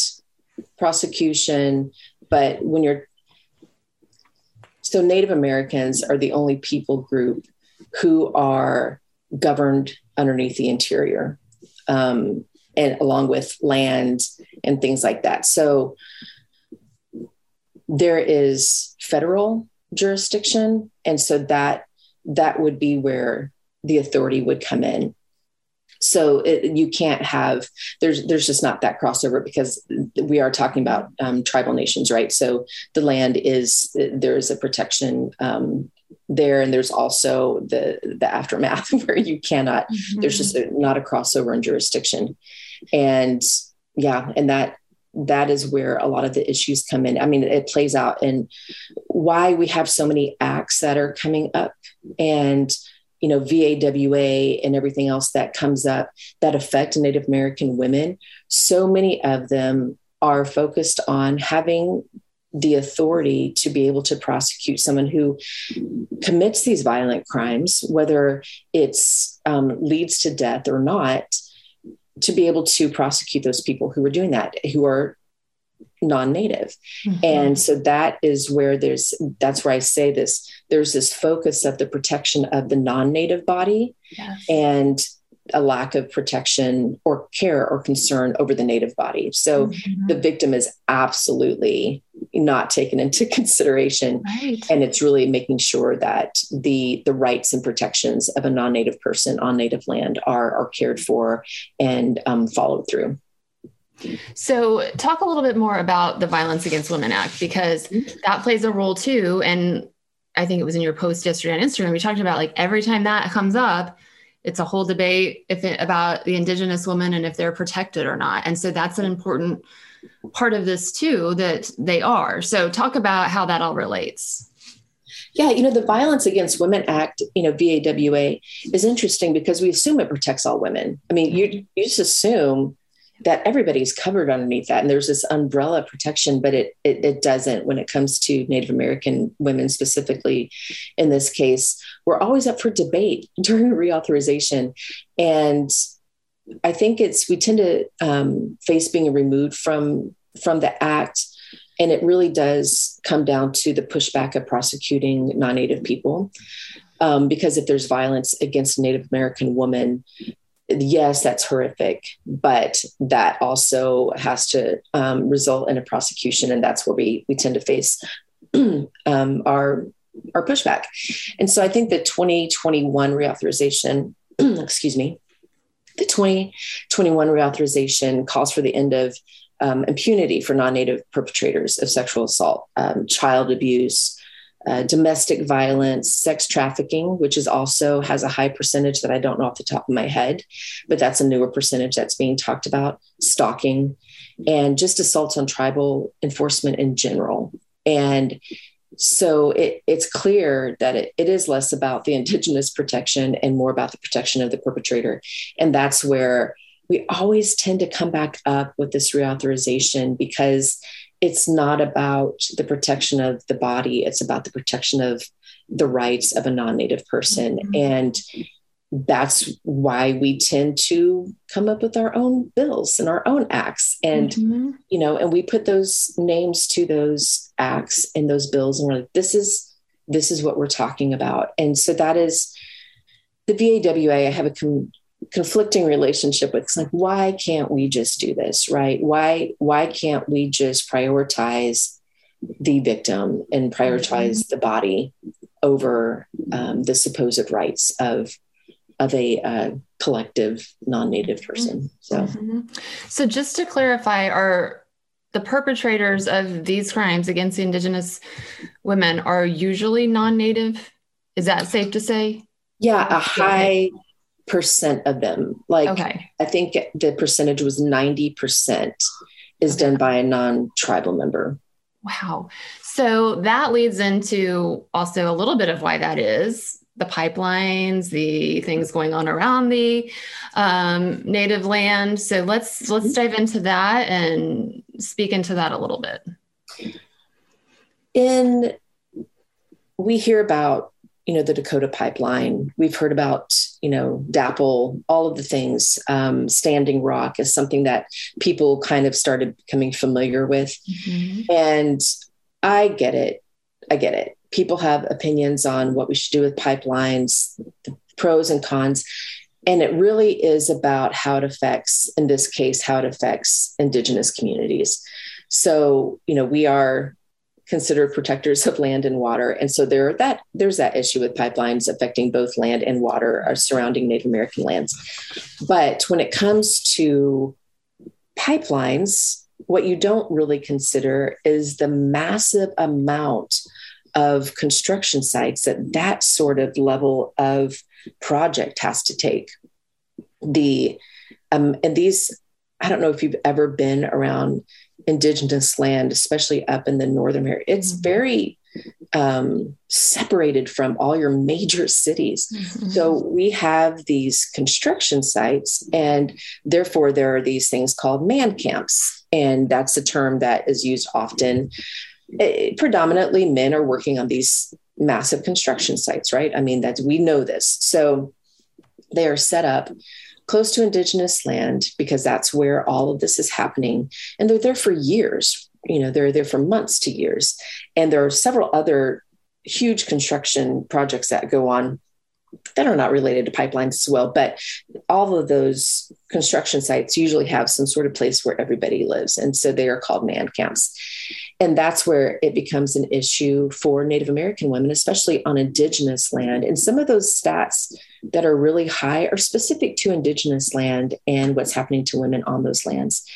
[0.78, 1.92] prosecution,
[2.30, 3.08] but when you're
[4.80, 7.46] so Native Americans are the only people group
[8.00, 9.00] who are
[9.36, 11.38] governed underneath the interior,
[11.88, 12.44] um,
[12.76, 14.20] and along with land
[14.62, 15.44] and things like that.
[15.44, 15.96] So
[17.88, 21.86] there is federal jurisdiction, and so that
[22.24, 25.14] that would be where the authority would come in.
[26.00, 27.68] So it, you can't have
[28.00, 29.84] there's there's just not that crossover because
[30.22, 32.32] we are talking about um, tribal nations right?
[32.32, 35.90] So the land is there is a protection um,
[36.28, 40.20] there and there's also the the aftermath where you cannot mm-hmm.
[40.20, 42.36] there's just a, not a crossover in jurisdiction.
[42.92, 43.42] And
[43.96, 44.76] yeah and that
[45.14, 47.18] that is where a lot of the issues come in.
[47.18, 48.48] I mean it plays out in
[49.06, 51.72] why we have so many acts that are coming up
[52.18, 52.70] and
[53.20, 58.88] you know VAWA and everything else that comes up that affect Native American women so
[58.88, 62.02] many of them are focused on having
[62.52, 65.38] the authority to be able to prosecute someone who
[66.22, 71.24] commits these violent crimes, whether it's um, leads to death or not,
[72.22, 75.15] to be able to prosecute those people who are doing that, who are
[76.02, 76.74] non-native
[77.06, 77.24] mm-hmm.
[77.24, 81.78] and so that is where there's that's where i say this there's this focus of
[81.78, 84.44] the protection of the non-native body yes.
[84.48, 85.06] and
[85.54, 89.30] a lack of protection or care or concern over the native body.
[89.32, 90.06] So mm-hmm.
[90.06, 92.02] the victim is absolutely
[92.34, 94.22] not taken into consideration.
[94.24, 94.62] Right.
[94.70, 99.38] And it's really making sure that the the rights and protections of a non-native person
[99.40, 101.44] on native land are, are cared for
[101.78, 103.18] and um, followed through.
[104.34, 107.88] So, talk a little bit more about the Violence Against Women Act because
[108.24, 109.42] that plays a role too.
[109.42, 109.88] And
[110.34, 111.92] I think it was in your post yesterday on Instagram.
[111.92, 113.98] We talked about like every time that comes up,
[114.46, 118.16] it's a whole debate if it, about the indigenous woman and if they're protected or
[118.16, 119.62] not and so that's an important
[120.32, 124.50] part of this too that they are so talk about how that all relates
[125.34, 128.40] yeah you know the violence against women act you know vawa
[128.72, 132.76] is interesting because we assume it protects all women i mean you, you just assume
[133.24, 134.80] that everybody's covered underneath that.
[134.80, 138.70] And there's this umbrella protection but it, it, it doesn't when it comes to native
[138.70, 140.50] american women specifically
[140.96, 141.82] in this case.
[142.04, 144.74] We're always up for debate during reauthorization.
[145.18, 145.70] And
[146.62, 151.24] i think it's we tend to um, face being removed from from the act.
[151.78, 156.30] And it really does come down to the pushback of prosecuting non-native people
[157.00, 160.04] um, because if there's violence against a native american woman
[160.68, 166.86] yes, that's horrific, but that also has to um, result in a prosecution, and that's
[166.86, 168.02] where we we tend to face
[168.54, 169.86] um, our
[170.34, 170.84] our pushback.
[171.38, 175.18] And so I think the 2021 reauthorization, excuse me,
[175.98, 179.16] the 2021 reauthorization calls for the end of
[179.60, 184.15] um, impunity for non-native perpetrators of sexual assault, um, child abuse,
[184.66, 189.38] uh, domestic violence, sex trafficking, which is also has a high percentage that I don't
[189.38, 190.42] know off the top of my head,
[190.88, 193.96] but that's a newer percentage that's being talked about, stalking,
[194.46, 197.52] and just assaults on tribal enforcement in general.
[197.84, 198.40] And
[198.96, 203.70] so it, it's clear that it, it is less about the indigenous protection and more
[203.70, 205.22] about the protection of the perpetrator.
[205.58, 206.56] And that's where
[206.88, 210.80] we always tend to come back up with this reauthorization because
[211.20, 215.22] it's not about the protection of the body it's about the protection of
[215.68, 217.74] the rights of a non-native person mm-hmm.
[217.74, 218.16] and
[218.92, 223.98] that's why we tend to come up with our own bills and our own acts
[224.04, 224.70] and mm-hmm.
[224.88, 229.00] you know and we put those names to those acts and those bills and we're
[229.00, 229.74] like this is
[230.06, 232.56] this is what we're talking about and so that is
[233.46, 234.92] the vawa i have a com-
[235.32, 239.02] conflicting relationship with it's like why can't we just do this right?
[239.02, 241.98] Why why can't we just prioritize
[242.60, 244.54] the victim and prioritize mm-hmm.
[244.54, 245.12] the body
[245.62, 248.36] over um, the supposed rights of
[248.98, 251.90] of a uh, collective non-native person?
[252.00, 252.60] So mm-hmm.
[253.08, 254.82] so just to clarify are
[255.32, 258.20] the perpetrators of these crimes against the indigenous
[258.82, 260.90] women are usually non-native?
[261.36, 262.44] Is that safe to say?
[262.78, 263.90] Yeah a high
[264.46, 265.64] percent of them.
[265.68, 266.30] Like okay.
[266.40, 268.92] I think the percentage was 90%
[269.60, 269.84] is okay.
[269.84, 271.58] done by a non-tribal member.
[272.02, 272.48] Wow.
[272.82, 278.60] So that leads into also a little bit of why that is the pipelines, the
[278.62, 280.10] things going on around the
[280.54, 282.20] um, native land.
[282.20, 286.22] So let's let's dive into that and speak into that a little bit.
[288.14, 288.72] In
[289.98, 290.92] we hear about
[291.26, 292.72] you know the Dakota pipeline.
[292.76, 295.98] We've heard about you know DAPL, all of the things.
[296.08, 298.06] Um, Standing Rock is something that
[298.40, 301.50] people kind of started becoming familiar with, mm-hmm.
[301.50, 302.00] and
[302.62, 303.42] I get it.
[303.90, 304.38] I get it.
[304.52, 309.04] People have opinions on what we should do with pipelines, the pros and cons,
[309.66, 314.30] and it really is about how it affects, in this case, how it affects Indigenous
[314.30, 315.02] communities.
[315.48, 317.16] So you know we are
[317.68, 319.50] considered protectors of land and water.
[319.50, 323.54] And so there that there's that issue with pipelines affecting both land and water uh,
[323.54, 324.94] surrounding Native American lands.
[325.66, 327.56] But when it comes to
[328.38, 333.60] pipelines, what you don't really consider is the massive amount
[334.14, 337.74] of construction sites that that sort of level of
[338.20, 339.50] project has to take.
[340.40, 340.98] The
[341.52, 342.38] um, and these,
[342.80, 344.64] I don't know if you've ever been around
[345.06, 347.64] indigenous land, especially up in the northern area.
[347.66, 348.02] It's mm-hmm.
[348.02, 348.58] very
[349.14, 352.48] um, separated from all your major cities.
[352.52, 352.88] Mm-hmm.
[352.90, 359.24] So we have these construction sites, and therefore there are these things called man camps.
[359.32, 361.70] And that's a term that is used often.
[362.28, 366.52] It, uh, predominantly, men are working on these massive construction sites, right?
[366.54, 367.78] I mean, that we know this.
[367.80, 368.32] So
[369.14, 369.90] they are set up
[370.46, 374.10] close to indigenous land because that's where all of this is happening.
[374.38, 377.58] And they're there for years you know they're there for months to years.
[377.94, 379.22] And there are several other
[379.64, 382.00] huge construction projects that go on
[382.76, 384.58] that are not related to pipelines as well but
[385.08, 389.36] all of those construction sites usually have some sort of place where everybody lives.
[389.36, 390.96] And so they are called man camps
[391.58, 396.64] and that's where it becomes an issue for Native American women, especially on Indigenous land.
[396.64, 397.94] And some of those stats
[398.32, 402.62] that are really high are specific to Indigenous land and what's happening to women on
[402.62, 403.26] those lands.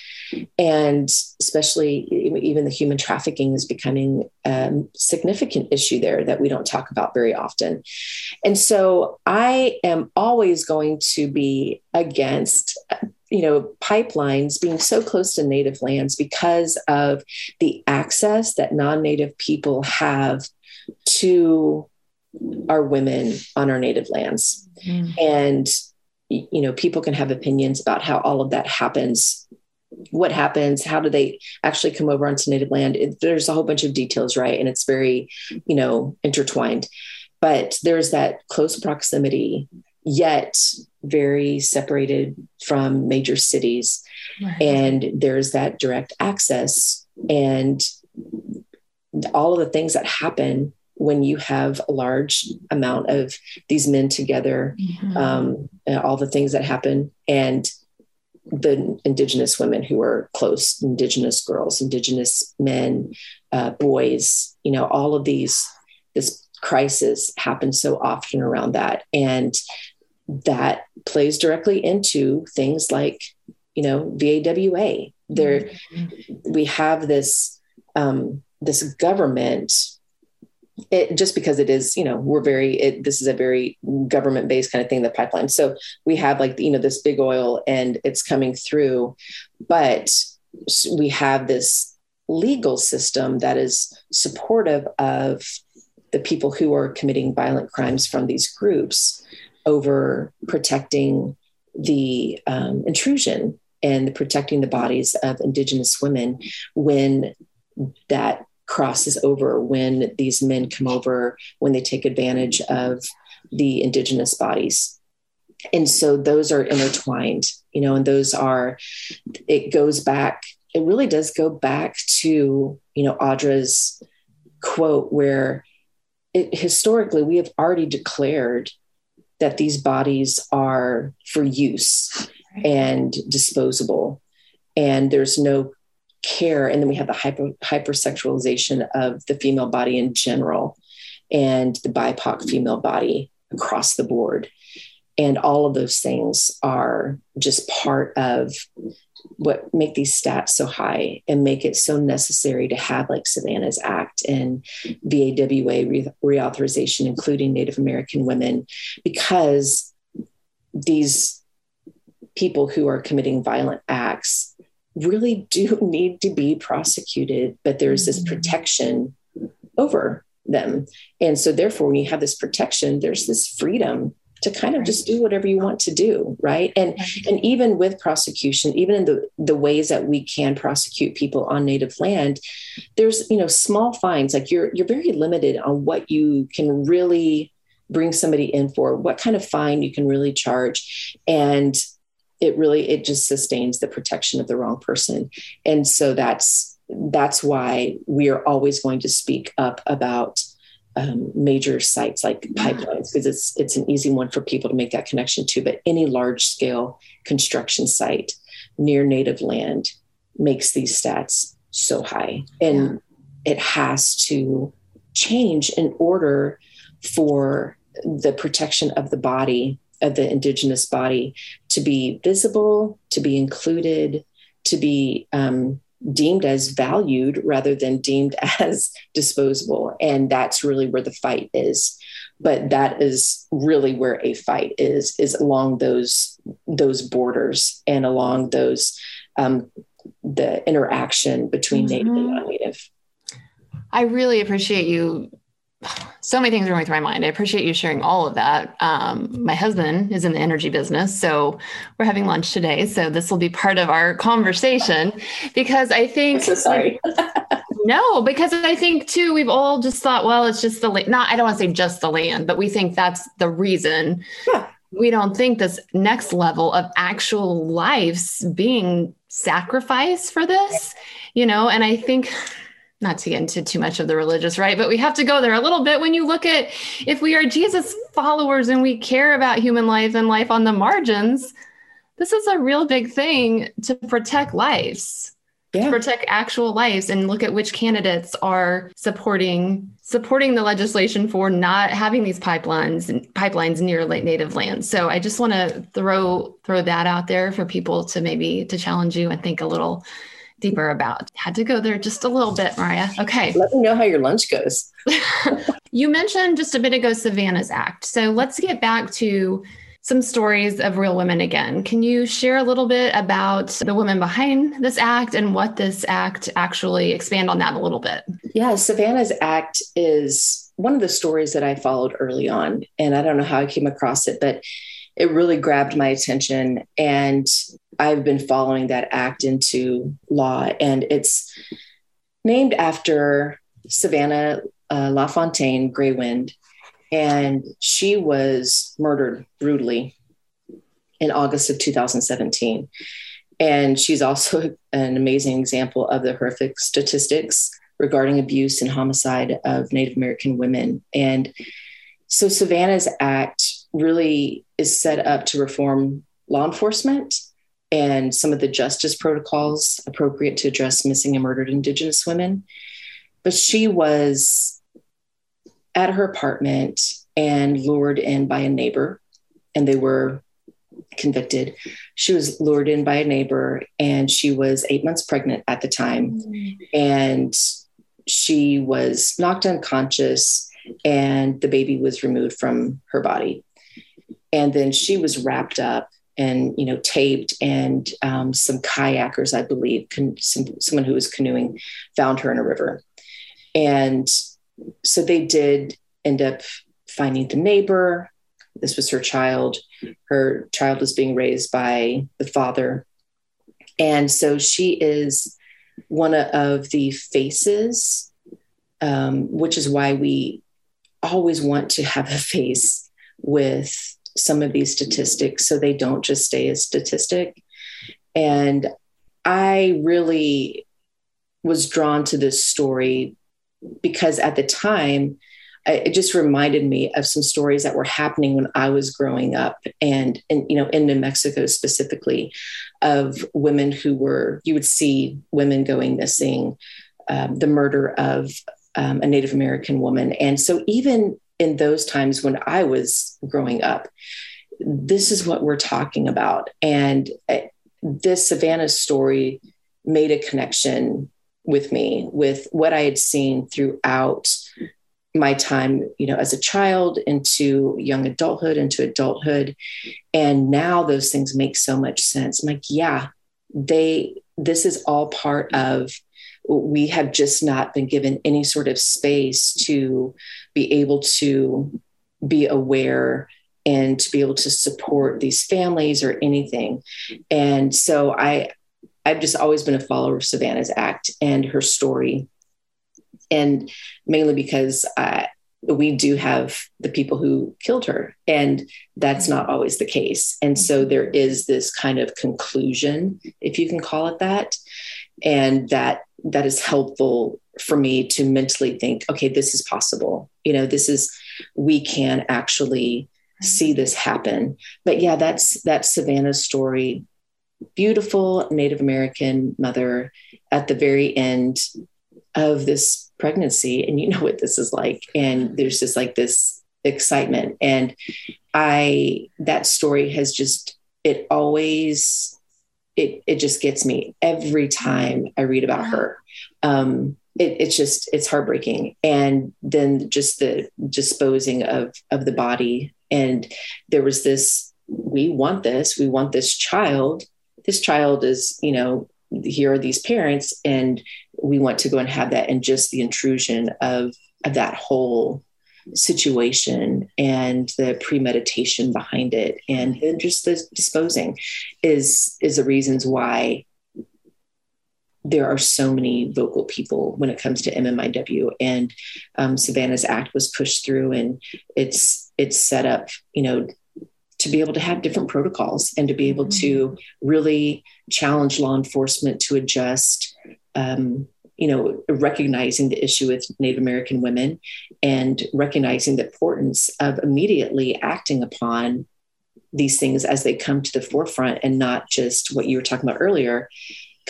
[0.59, 1.09] And
[1.40, 6.90] especially, even the human trafficking is becoming a significant issue there that we don't talk
[6.90, 7.83] about very often.
[8.44, 12.78] And so I am always going to be against
[13.31, 17.23] you know pipelines being so close to native lands because of
[17.61, 20.47] the access that non-native people have
[21.05, 21.88] to
[22.69, 24.69] our women on our native lands.
[24.87, 25.14] Mm.
[25.21, 25.69] and
[26.31, 29.47] you know people can have opinions about how all of that happens
[30.11, 32.97] what happens how do they actually come over onto native land.
[32.97, 34.59] It, there's a whole bunch of details right?
[34.59, 35.29] And it's very
[35.66, 36.88] you know intertwined.
[37.40, 39.69] But there's that close proximity
[40.05, 40.57] yet
[41.03, 44.03] very separated from major cities.
[44.43, 44.61] Right.
[44.61, 47.83] And there's that direct access and
[49.35, 53.35] all of the things that happen when you have a large amount of
[53.69, 55.17] these men together, mm-hmm.
[55.17, 57.71] um, all the things that happen, and
[58.45, 63.13] the indigenous women who are close, indigenous girls, indigenous men,
[63.53, 65.67] uh, boys, you know, all of these,
[66.15, 69.05] this crisis happens so often around that.
[69.13, 69.55] And
[70.45, 73.23] that plays directly into things like,
[73.75, 75.12] you know, VAWA.
[75.29, 76.53] There, mm-hmm.
[76.53, 77.61] we have this
[77.97, 79.73] um, this government.
[80.90, 82.81] It, just because it is, you know, we're very.
[82.81, 85.03] It, this is a very government based kind of thing.
[85.03, 85.49] The pipeline.
[85.49, 89.14] So we have like you know this big oil, and it's coming through,
[89.69, 90.11] but
[90.97, 91.97] we have this
[92.29, 95.43] legal system that is supportive of
[96.12, 99.19] the people who are committing violent crimes from these groups
[99.66, 101.37] over protecting
[101.79, 106.40] the um, intrusion and protecting the bodies of Indigenous women
[106.75, 107.35] when
[108.09, 113.05] that crosses over, when these men come over, when they take advantage of
[113.51, 114.99] the Indigenous bodies.
[115.73, 118.79] And so those are intertwined, you know, and those are,
[119.49, 120.42] it goes back,
[120.75, 124.03] it really does go back to, you know, Audra's
[124.62, 125.64] quote where
[126.33, 128.70] it, historically we have already declared
[129.40, 132.31] that these bodies are for use
[132.64, 134.20] and disposable.
[134.76, 135.72] And there's no
[136.22, 136.68] care.
[136.68, 140.76] And then we have the hyper hypersexualization of the female body in general
[141.31, 144.48] and the bipoc female body across the board.
[145.18, 148.55] And all of those things are just part of
[149.37, 153.80] what make these stats so high and make it so necessary to have like Savanna's
[153.83, 154.64] Act and
[155.06, 158.66] VAWA re- reauthorization, including Native American women,
[159.04, 159.92] because
[160.72, 161.40] these
[162.37, 164.54] people who are committing violent acts
[164.94, 168.35] really do need to be prosecuted, but there's this mm-hmm.
[168.35, 169.14] protection
[169.78, 170.87] over them.
[171.20, 175.07] And so, therefore, when you have this protection, there's this freedom to kind of just
[175.07, 176.72] do whatever you want to do right?
[176.76, 181.44] And and even with prosecution even in the the ways that we can prosecute people
[181.44, 182.40] on native land
[182.96, 187.52] there's you know small fines like you're you're very limited on what you can really
[187.90, 191.17] bring somebody in for what kind of fine you can really charge.
[191.27, 191.75] And
[192.40, 195.31] it really it just sustains the protection of the wrong person.
[195.67, 200.42] And so that's that's why we are always going to speak up about
[200.97, 204.91] um, major sites like pipelines because it's it's an easy one for people to make
[204.91, 205.63] that connection to.
[205.63, 208.33] But any large scale construction site
[208.79, 209.91] near native land
[210.37, 212.45] makes these stats so high.
[212.61, 213.01] And
[213.45, 214.73] it has to
[215.15, 216.59] change in order
[217.03, 221.35] for the protection of the body of the indigenous body
[221.69, 224.25] to be visible to be included
[224.65, 225.81] to be um,
[226.13, 229.96] deemed as valued rather than deemed as disposable.
[230.01, 231.98] And that's really where the fight is.
[232.42, 238.51] But that is really where a fight is is along those those borders and along
[238.51, 238.98] those
[239.37, 239.71] um,
[240.25, 242.09] the interaction between mm-hmm.
[242.09, 242.90] native and non-native.
[243.92, 245.31] I really appreciate you
[246.20, 247.24] so many things are going through my mind.
[247.24, 248.76] I appreciate you sharing all of that.
[248.81, 251.58] Um, my husband is in the energy business, so
[251.98, 252.87] we're having lunch today.
[252.87, 255.12] So this will be part of our conversation
[255.54, 256.40] because I think.
[256.40, 257.00] I'm so sorry.
[257.85, 261.08] no, because I think too, we've all just thought, well, it's just the land.
[261.08, 264.24] Not, I don't want to say just the land, but we think that's the reason.
[264.46, 264.66] Yeah.
[264.92, 270.94] We don't think this next level of actual lives being sacrificed for this,
[271.35, 272.33] you know, and I think
[273.01, 274.77] not to get into too much of the religious, right?
[274.77, 276.69] But we have to go there a little bit when you look at
[277.07, 280.73] if we are Jesus followers and we care about human life and life on the
[280.73, 281.55] margins,
[282.19, 285.35] this is a real big thing to protect lives.
[285.73, 285.85] Yeah.
[285.85, 291.48] To protect actual lives and look at which candidates are supporting supporting the legislation for
[291.48, 294.90] not having these pipelines pipelines near native lands.
[294.90, 298.77] So I just want to throw throw that out there for people to maybe to
[298.77, 300.05] challenge you and think a little
[300.61, 301.31] deeper about.
[301.35, 303.08] Had to go there just a little bit, Mariah.
[303.19, 303.52] Okay.
[303.52, 304.90] Let me know how your lunch goes.
[305.92, 308.04] you mentioned just a bit ago Savanna's Act.
[308.04, 309.65] So let's get back to
[310.02, 311.85] some stories of real women again.
[311.85, 316.04] Can you share a little bit about the women behind this act and what this
[316.08, 318.25] act actually expand on that a little bit?
[318.54, 322.85] Yeah, Savanna's Act is one of the stories that I followed early on.
[322.98, 324.65] And I don't know how I came across it, but
[325.21, 326.83] it really grabbed my attention.
[326.96, 327.46] And
[327.98, 330.71] I've been following that act into law.
[330.81, 331.52] And it's
[332.42, 336.54] named after Savanna uh, LaFontaine Greywind.
[337.12, 340.16] And she was murdered brutally
[341.21, 342.88] in August of 2017.
[343.58, 349.92] And she's also an amazing example of the horrific statistics regarding abuse and homicide of
[349.92, 351.04] Native American women.
[351.14, 351.52] And
[352.27, 357.35] so Savanna's Act really is set up to reform law enforcement
[357.93, 362.65] and some of the justice protocols appropriate to address missing and murdered Indigenous women.
[363.43, 364.81] But she was
[365.95, 367.01] at her apartment
[367.37, 369.21] and lured in by a neighbor,
[369.75, 370.43] and they were
[371.17, 371.75] convicted.
[372.15, 375.88] She was lured in by a neighbor, and she was eight months pregnant at the
[375.88, 376.38] time.
[376.38, 376.85] Mm-hmm.
[376.95, 377.57] And
[378.29, 380.71] she was knocked unconscious,
[381.05, 383.65] and the baby was removed from her body
[384.53, 389.63] and then she was wrapped up and you know taped and um, some kayakers i
[389.63, 390.07] believe
[390.38, 391.79] some, someone who was canoeing
[392.17, 393.03] found her in a river.
[393.75, 394.29] And
[395.05, 396.63] so they did end up
[397.09, 398.31] finding the neighbor.
[398.75, 399.77] This was her child.
[400.25, 403.07] Her child was being raised by the father.
[403.98, 405.57] And so she is
[406.09, 408.31] one of the faces
[409.01, 410.63] um, which is why we
[411.23, 416.44] always want to have a face with some of these statistics so they don't just
[416.44, 417.62] stay a statistic.
[418.35, 418.88] And
[419.44, 420.87] I really
[421.62, 423.37] was drawn to this story
[424.02, 425.38] because at the time,
[425.87, 429.78] it just reminded me of some stories that were happening when I was growing up,
[430.00, 432.52] and, and you know, in New Mexico specifically,
[433.00, 436.76] of women who were you would see women going missing,
[437.31, 438.52] um, the murder of
[438.94, 443.83] um, a Native American woman, and so even in those times when I was growing
[443.83, 444.08] up.
[444.81, 446.71] This is what we're talking about.
[446.81, 447.58] And uh,
[448.02, 449.61] this Savanna story
[450.04, 451.31] made a connection
[451.65, 454.48] with me with what I had seen throughout
[455.35, 459.77] my time, you know, as a child into young adulthood, into adulthood.
[460.33, 462.63] And now those things make so much sense.
[462.63, 463.29] I'm like, yeah,
[463.75, 466.11] they, this is all part of
[466.79, 470.35] we have just not been given any sort of space to
[470.75, 472.00] be able to
[472.46, 473.48] be aware
[473.85, 477.02] and to be able to support these families or anything.
[477.50, 478.71] And so I
[479.27, 482.48] I've just always been a follower of Savanna's act and her story.
[483.50, 483.90] And
[484.27, 485.44] mainly because uh,
[485.83, 490.56] we do have the people who killed her, and that's not always the case.
[490.62, 494.77] And so there is this kind of conclusion, if you can call it that,
[495.43, 500.51] and that that is helpful for me to mentally think okay this is possible.
[500.65, 501.31] You know this is
[501.75, 503.29] we can actually
[503.63, 503.97] see mm-hmm.
[503.97, 504.77] this happen.
[505.05, 507.25] But yeah that's that's savanna's story.
[507.95, 510.33] Beautiful native american mother
[510.71, 511.81] at the very end
[512.55, 514.07] of this pregnancy.
[514.07, 515.23] And you know what this is like.
[515.35, 517.77] And there's just like this excitement.
[517.81, 518.15] And
[518.73, 522.60] i that story has just it always
[523.17, 526.38] it it just gets me every time i read about her.
[526.83, 529.17] Um it, it's just it's heartbreaking.
[529.23, 533.13] And then just the disposing of of the body.
[533.31, 533.71] And
[534.08, 537.44] there was this we want this we want this child.
[537.85, 539.29] This child is you know
[539.65, 541.23] here are these parents and
[541.63, 544.33] we want to go and have that and just the intrusion of,
[544.65, 545.65] of that whole
[546.15, 551.58] situation and the premeditation behind it and, and just the disposing
[552.02, 553.85] is is the reasons why
[555.44, 559.13] there are so many vocal people when it comes to MMIW and
[559.56, 561.63] um, Savanna's Act was pushed through and
[561.96, 563.87] it's it's set up you know
[564.58, 567.48] to be able to have different protocols and to be able to mm-hmm.
[567.48, 570.54] really challenge law enforcement to adjust
[570.94, 571.48] um,
[571.81, 574.78] you know recognizing the issue with native american women
[575.22, 579.26] and recognizing the importance of immediately acting upon
[579.92, 583.28] these things as they come to the forefront and not just what you were talking
[583.28, 583.88] about earlier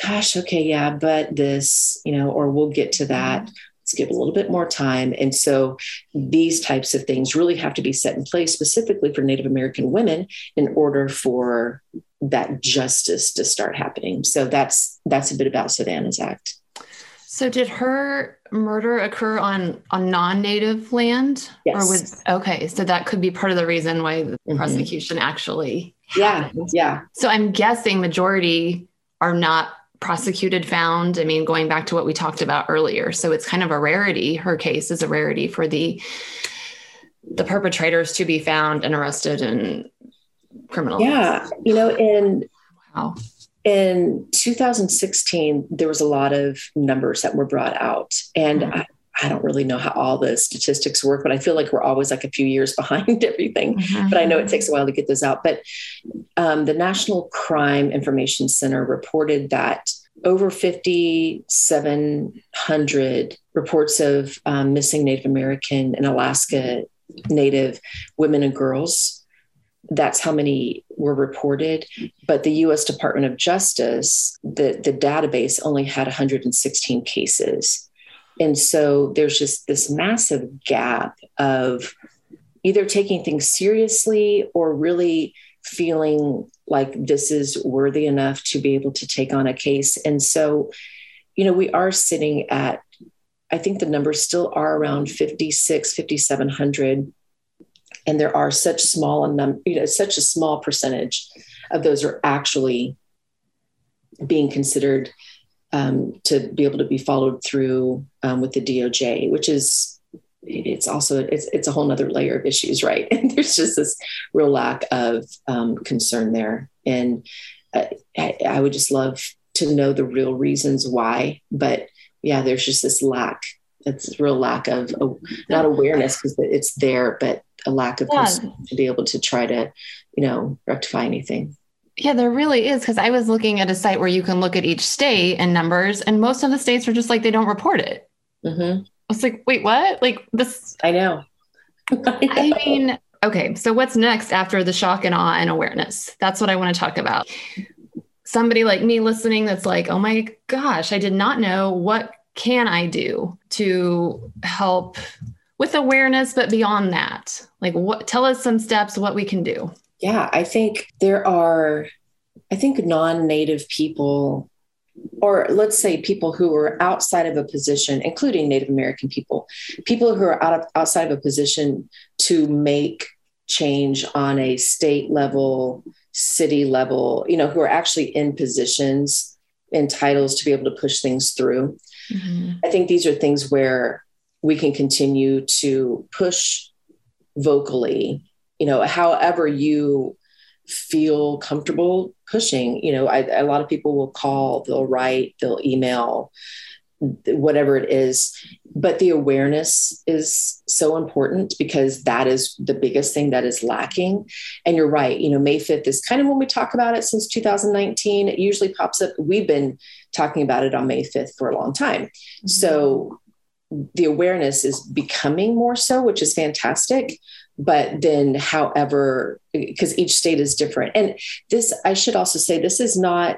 [0.02, 3.54] gosh okay yeah but this you know or we'll get to that mm-hmm
[3.90, 5.14] let's give a little bit more time.
[5.18, 5.76] And so
[6.14, 9.90] these types of things really have to be set in place specifically for Native American
[9.90, 11.82] women in order for
[12.20, 14.22] that justice to start happening.
[14.22, 16.59] So that's that's a bit about Savanna's Act.
[17.40, 21.74] So did her murder occur on on non-native land yes.
[21.74, 24.58] or was okay so that could be part of the reason why the mm-hmm.
[24.58, 26.68] prosecution actually happened.
[26.74, 28.86] yeah yeah so i'm guessing majority
[29.22, 29.70] are not
[30.00, 33.62] prosecuted found i mean going back to what we talked about earlier so it's kind
[33.62, 36.02] of a rarity her case is a rarity for the
[37.36, 39.88] the perpetrators to be found and arrested and
[40.68, 42.44] criminal yeah you know in
[42.94, 43.14] wow
[43.64, 48.80] in 2016 there was a lot of numbers that were brought out and mm-hmm.
[48.80, 48.86] I,
[49.22, 52.10] I don't really know how all the statistics work, but I feel like we're always
[52.10, 53.78] like a few years behind everything.
[53.78, 54.08] Mm-hmm.
[54.08, 55.44] But I know it takes a while to get those out.
[55.44, 55.62] But
[56.36, 59.90] um, the National Crime Information Center reported that
[60.24, 66.82] over 5,700 reports of um, missing Native American and Alaska
[67.28, 67.80] Native
[68.16, 69.19] women and girls.
[69.90, 71.86] That's how many were reported.
[72.26, 77.90] But the US Department of Justice, the, the database only had 116 cases.
[78.38, 81.94] And so there's just this massive gap of
[82.62, 85.34] either taking things seriously or really
[85.64, 89.96] feeling like this is worthy enough to be able to take on a case.
[89.98, 90.70] And so,
[91.36, 92.82] you know, we are sitting at,
[93.50, 97.12] I think the numbers still are around 56, 5,700.
[98.06, 101.28] And there are such small, num- you know, such a small percentage
[101.70, 102.96] of those are actually
[104.26, 105.10] being considered
[105.72, 109.98] um, to be able to be followed through um, with the DOJ, which is
[110.42, 113.06] it's also it's it's a whole nother layer of issues, right?
[113.10, 113.96] And there's just this
[114.32, 117.26] real lack of um, concern there, and
[117.74, 119.22] I, I would just love
[119.54, 121.88] to know the real reasons why, but
[122.22, 123.42] yeah, there's just this lack.
[123.86, 125.08] It's real lack of uh,
[125.48, 128.26] not awareness because it's there, but a lack of yeah.
[128.68, 129.72] to be able to try to,
[130.16, 131.56] you know, rectify anything.
[131.96, 132.80] Yeah, there really is.
[132.80, 135.52] Because I was looking at a site where you can look at each state and
[135.52, 138.08] numbers, and most of the states are just like they don't report it.
[138.44, 138.82] Mm-hmm.
[138.82, 140.00] I was like, wait, what?
[140.00, 140.76] Like this?
[140.82, 141.24] I know.
[141.90, 142.18] I, know.
[142.22, 143.54] I mean, okay.
[143.54, 146.16] So what's next after the shock and awe and awareness?
[146.20, 147.28] That's what I want to talk about.
[148.24, 151.72] Somebody like me listening that's like, oh my gosh, I did not know.
[151.72, 154.96] What can I do to help
[155.60, 157.46] with awareness, but beyond that?
[157.60, 158.08] Like, what?
[158.08, 158.98] Tell us some steps.
[158.98, 161.86] What we can do yeah, I think there are,
[162.50, 164.50] I think non native people,
[165.20, 169.46] or let's say people who are outside of a position, including Native American people,
[169.86, 171.88] people who are out of, outside of a position
[172.18, 173.06] to make
[173.46, 179.36] change on a state level, city level, you know, who are actually in positions
[179.72, 181.78] and titles to be able to push things through.
[182.10, 182.52] Mm-hmm.
[182.64, 184.04] I think these are things where
[184.42, 186.66] we can continue to push
[187.36, 188.24] vocally
[188.60, 190.16] you know, however you
[190.68, 192.84] feel comfortable pushing.
[192.84, 196.30] You know, I, a lot of people will call, they'll write, they'll email,
[196.98, 198.36] whatever it is.
[198.72, 204.28] But the awareness is so important because that is the biggest thing that is lacking.
[204.64, 207.02] And you're right, you know, May 5th is kind of when we talk about it
[207.02, 208.28] since 2019.
[208.28, 209.12] It usually pops up.
[209.18, 209.78] We've been
[210.14, 212.02] talking about it on May 5th for a long time.
[212.02, 212.46] Mm-hmm.
[212.48, 213.18] So
[213.94, 217.18] the awareness is becoming more so, which is fantastic
[217.58, 221.18] but then however because each state is different and
[221.50, 223.36] this i should also say this is not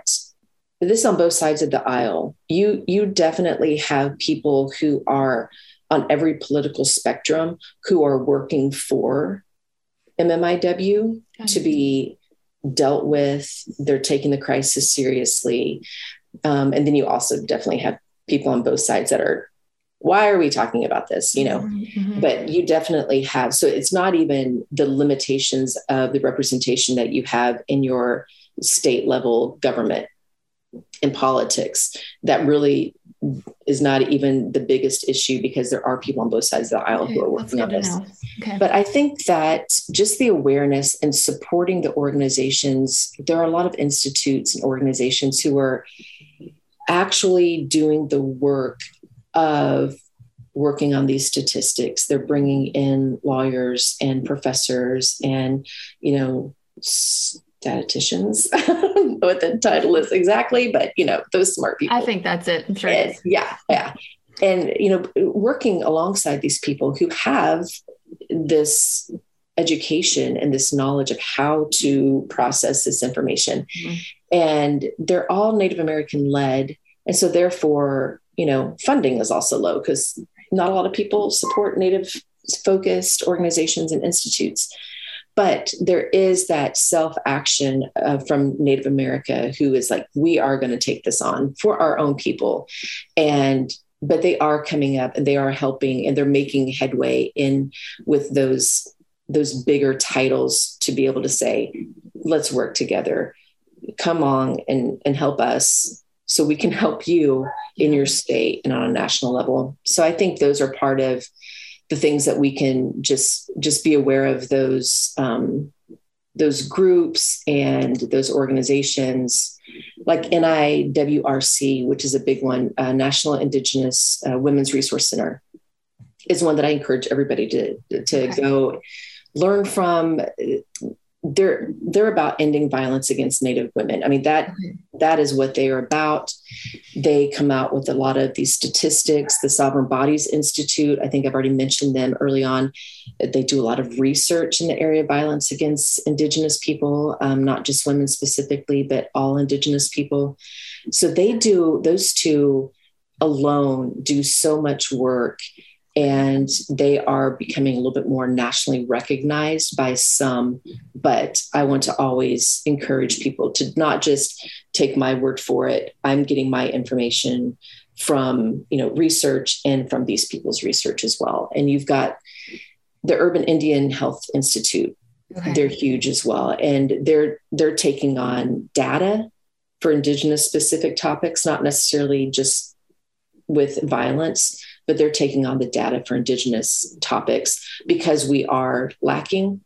[0.88, 2.36] this on both sides of the aisle.
[2.48, 5.50] You you definitely have people who are
[5.90, 9.44] on every political spectrum who are working for
[10.20, 12.18] MMIW to be
[12.72, 13.50] dealt with.
[13.78, 15.86] They're taking the crisis seriously.
[16.44, 19.50] Um, and then you also definitely have people on both sides that are,
[20.02, 21.34] why are we talking about this?
[21.34, 22.20] You know, mm-hmm.
[22.20, 23.54] but you definitely have.
[23.54, 28.26] So it's not even the limitations of the representation that you have in your
[28.60, 30.06] state level government
[31.00, 32.94] in politics that really
[33.66, 36.88] is not even the biggest issue because there are people on both sides of the
[36.88, 37.88] aisle okay, who are working on this.
[38.42, 38.56] Okay.
[38.58, 43.66] But I think that just the awareness and supporting the organizations, there are a lot
[43.66, 45.84] of institutes and organizations who are
[46.88, 48.80] actually doing the work
[49.34, 49.94] of
[50.54, 52.06] working on these statistics.
[52.06, 55.66] They're bringing in lawyers and professors and,
[56.00, 58.48] you know, statisticians.
[58.52, 61.96] I don't know what the title is exactly, but you know, those smart people.
[61.96, 62.66] I think that's it.
[62.68, 62.90] I'm sure.
[62.90, 63.94] And, yeah, yeah.
[64.40, 67.66] And you know, working alongside these people who have
[68.28, 69.10] this
[69.58, 73.66] education and this knowledge of how to process this information.
[73.84, 73.94] Mm-hmm.
[74.32, 76.76] And they're all Native American led.
[77.06, 80.18] And so therefore, you know, funding is also low because
[80.50, 82.12] not a lot of people support Native
[82.64, 84.68] focused organizations and institutes.
[85.36, 90.58] But there is that self action uh, from Native America who is like, we are
[90.58, 92.66] going to take this on for our own people.
[93.16, 93.72] And
[94.04, 97.70] but they are coming up and they are helping and they're making headway in
[98.06, 98.92] with those
[99.28, 101.86] those bigger titles to be able to say
[102.24, 103.36] let's work together
[103.98, 106.01] come on and and help us
[106.32, 110.12] so we can help you in your state and on a national level so i
[110.12, 111.24] think those are part of
[111.90, 115.72] the things that we can just just be aware of those um,
[116.34, 119.58] those groups and those organizations
[120.06, 125.42] like NIWRC, which is a big one, uh, National Indigenous uh, Women's Resource Center,
[126.28, 127.76] is one that I encourage everybody to
[128.06, 128.40] to okay.
[128.40, 128.80] go
[129.34, 130.20] learn from
[131.22, 134.02] they're they're about ending violence against native women.
[134.02, 134.52] I mean that
[134.98, 136.32] that is what they are about.
[136.96, 139.38] They come out with a lot of these statistics.
[139.38, 142.72] The sovereign bodies institute i think i've already mentioned them early on.
[143.20, 147.44] They do a lot of research in the area of violence against indigenous people um,
[147.44, 150.36] not just women specifically but all indigenous people.
[150.90, 152.72] So they do those two
[153.20, 155.38] alone do so much work
[155.94, 160.60] and they are becoming a little bit more nationally recognized by some
[160.94, 165.94] but i want to always encourage people to not just take my word for it.
[166.02, 167.58] I'm getting my information
[167.98, 171.50] from you know research and from these people's research as well.
[171.54, 172.16] And you've got
[173.04, 174.96] the urban indian health institute.
[175.36, 175.54] Okay.
[175.54, 176.54] they're huge as well.
[176.58, 179.30] And they're they're taking on data
[179.80, 182.76] for indigenous specific topics not necessarily just
[183.48, 189.60] with violence but they're taking on the data for Indigenous topics because we are lacking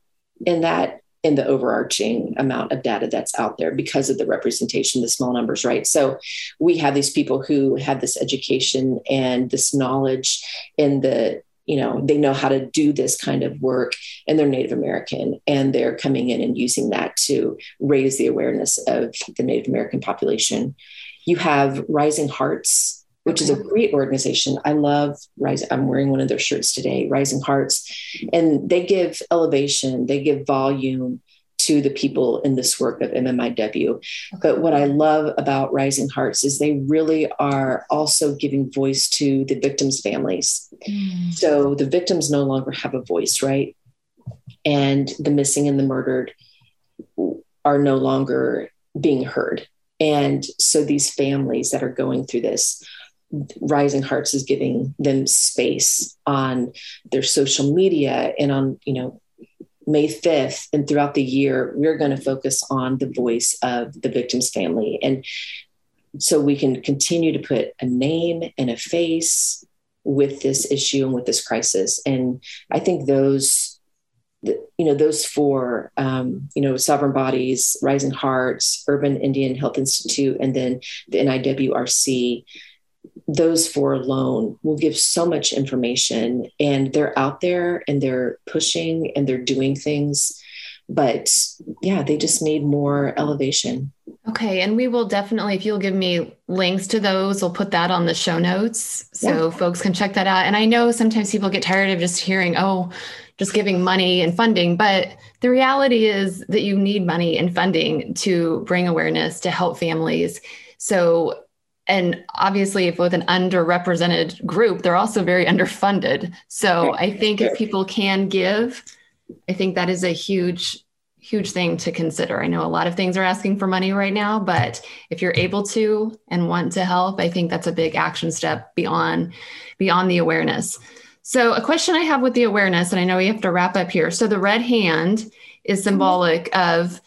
[0.45, 5.03] in that in the overarching amount of data that's out there because of the representation,
[5.03, 5.85] the small numbers, right?
[5.85, 6.19] So
[6.61, 10.41] we have these people who have this education and this knowledge
[10.77, 13.93] in the you know they know how to do this kind of work
[14.29, 18.79] and they're native american and they're coming in and using that to raise the awareness
[18.87, 20.77] of the native american population
[21.25, 22.96] you have rising hearts
[23.27, 24.57] which is a great organization.
[24.65, 25.67] I love Rising.
[25.73, 28.23] I'm wearing one of their shirts today, Rising Hearts.
[28.33, 31.21] And they give elevation, they give volume
[31.59, 34.01] to the people in this work of MMIW.
[34.41, 39.45] But what I love about Rising Hearts is they really are also giving voice to
[39.47, 40.73] the victims' families.
[40.89, 41.35] Mm.
[41.35, 43.77] So the victims no longer have a voice, right?
[44.65, 46.33] And the missing and the murdered
[47.65, 48.71] are no longer
[49.01, 49.67] being heard.
[49.99, 52.85] And so these families that are going through this
[53.61, 56.73] Rising Hearts is giving them space on
[57.11, 59.21] their social media and on, you know,
[59.87, 64.09] May 5th and throughout the year, we're going to focus on the voice of the
[64.09, 64.99] victim's family.
[65.01, 65.25] And
[66.19, 69.65] so we can continue to put a name and a face
[70.03, 72.01] with this issue and with this crisis.
[72.07, 73.79] And I think those,
[74.43, 80.37] you know, those four, um, you know, sovereign bodies, Rising Hearts, Urban Indian Health Institute,
[80.41, 82.45] and then the NIWRC
[83.29, 89.11] those four alone will give so much information and they're out there and they're pushing
[89.17, 90.41] and they're doing things
[90.89, 91.37] but
[91.83, 93.93] yeah they just need more elevation.
[94.29, 97.91] Okay and we will definitely if you'll give me links to those we'll put that
[97.91, 99.57] on the show notes so yeah.
[99.57, 100.47] folks can check that out.
[100.47, 102.91] And i know sometimes people get tired of just hearing oh
[103.39, 108.15] just giving money and funding but the reality is that you need money and funding
[108.15, 110.41] to bring awareness to help families.
[110.79, 111.43] So,
[111.87, 116.35] and obviously, if with an underrepresented group, they're also very underfunded.
[116.49, 118.85] So, I think if people can give,
[119.49, 120.83] I think that is a huge
[121.27, 122.41] huge thing to consider.
[122.41, 124.81] I know a lot of things are asking for money right now, but
[125.11, 128.73] if you're able to and want to help, I think that's a big action step
[128.77, 129.33] beyond
[129.77, 130.79] beyond the awareness.
[131.23, 133.77] So, a question I have with the awareness, and I know we have to wrap
[133.77, 134.13] up here.
[134.13, 135.29] So, the red hand
[135.65, 135.89] is mm-hmm.
[135.89, 137.01] symbolic of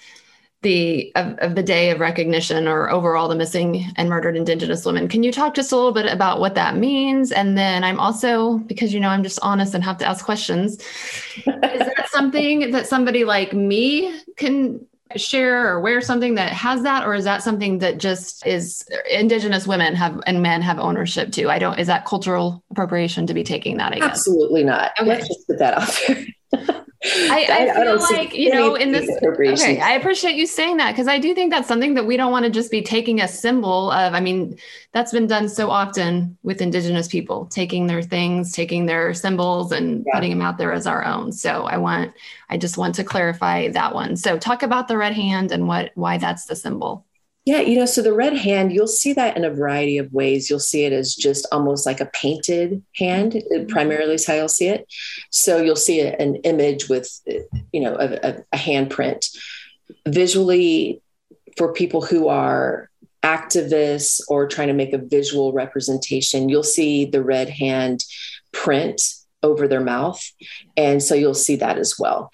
[0.61, 5.07] the of, of, the day of recognition or overall the missing and murdered indigenous women.
[5.07, 7.31] Can you talk just a little bit about what that means?
[7.31, 10.73] And then i'm also because you know i'm just honest and have to ask questions.
[10.75, 14.85] Is that something that somebody like me can
[15.15, 17.05] share or wear something that has that?
[17.05, 21.49] Or is that something that just is indigenous women have and men have ownership to?
[21.49, 24.09] I don't is that cultural appropriation to be taking that i guess?
[24.09, 24.91] Absolutely not.
[24.99, 25.09] Okay.
[25.09, 29.09] let's just put that out there I, I, feel I like you know in this
[29.23, 32.31] okay i appreciate you saying that because i do think that's something that we don't
[32.31, 34.57] want to just be taking a symbol of i mean
[34.91, 40.03] that's been done so often with indigenous people taking their things taking their symbols and
[40.05, 40.13] yeah.
[40.13, 41.31] putting them out there as our own.
[41.31, 42.13] So i want
[42.49, 44.15] i just want to clarify that one.
[44.17, 47.05] So talk about the red hand and what why that's the symbol
[47.49, 50.51] yeah, you know, so the red hand, you'll see that in a variety of ways.
[50.51, 53.65] You'll see it as just almost like a painted hand, mm-hmm.
[53.65, 54.85] primarily is how you'll see it.
[55.31, 57.09] So you'll see an image with,
[57.73, 59.35] you know, a, a, a handprint.
[60.07, 61.01] Visually,
[61.57, 62.91] for people who are
[63.23, 68.05] activists or trying to make a visual representation, you'll see the red hand
[68.51, 69.01] print
[69.41, 70.23] over their mouth.
[70.77, 72.29] And so you'll see that as well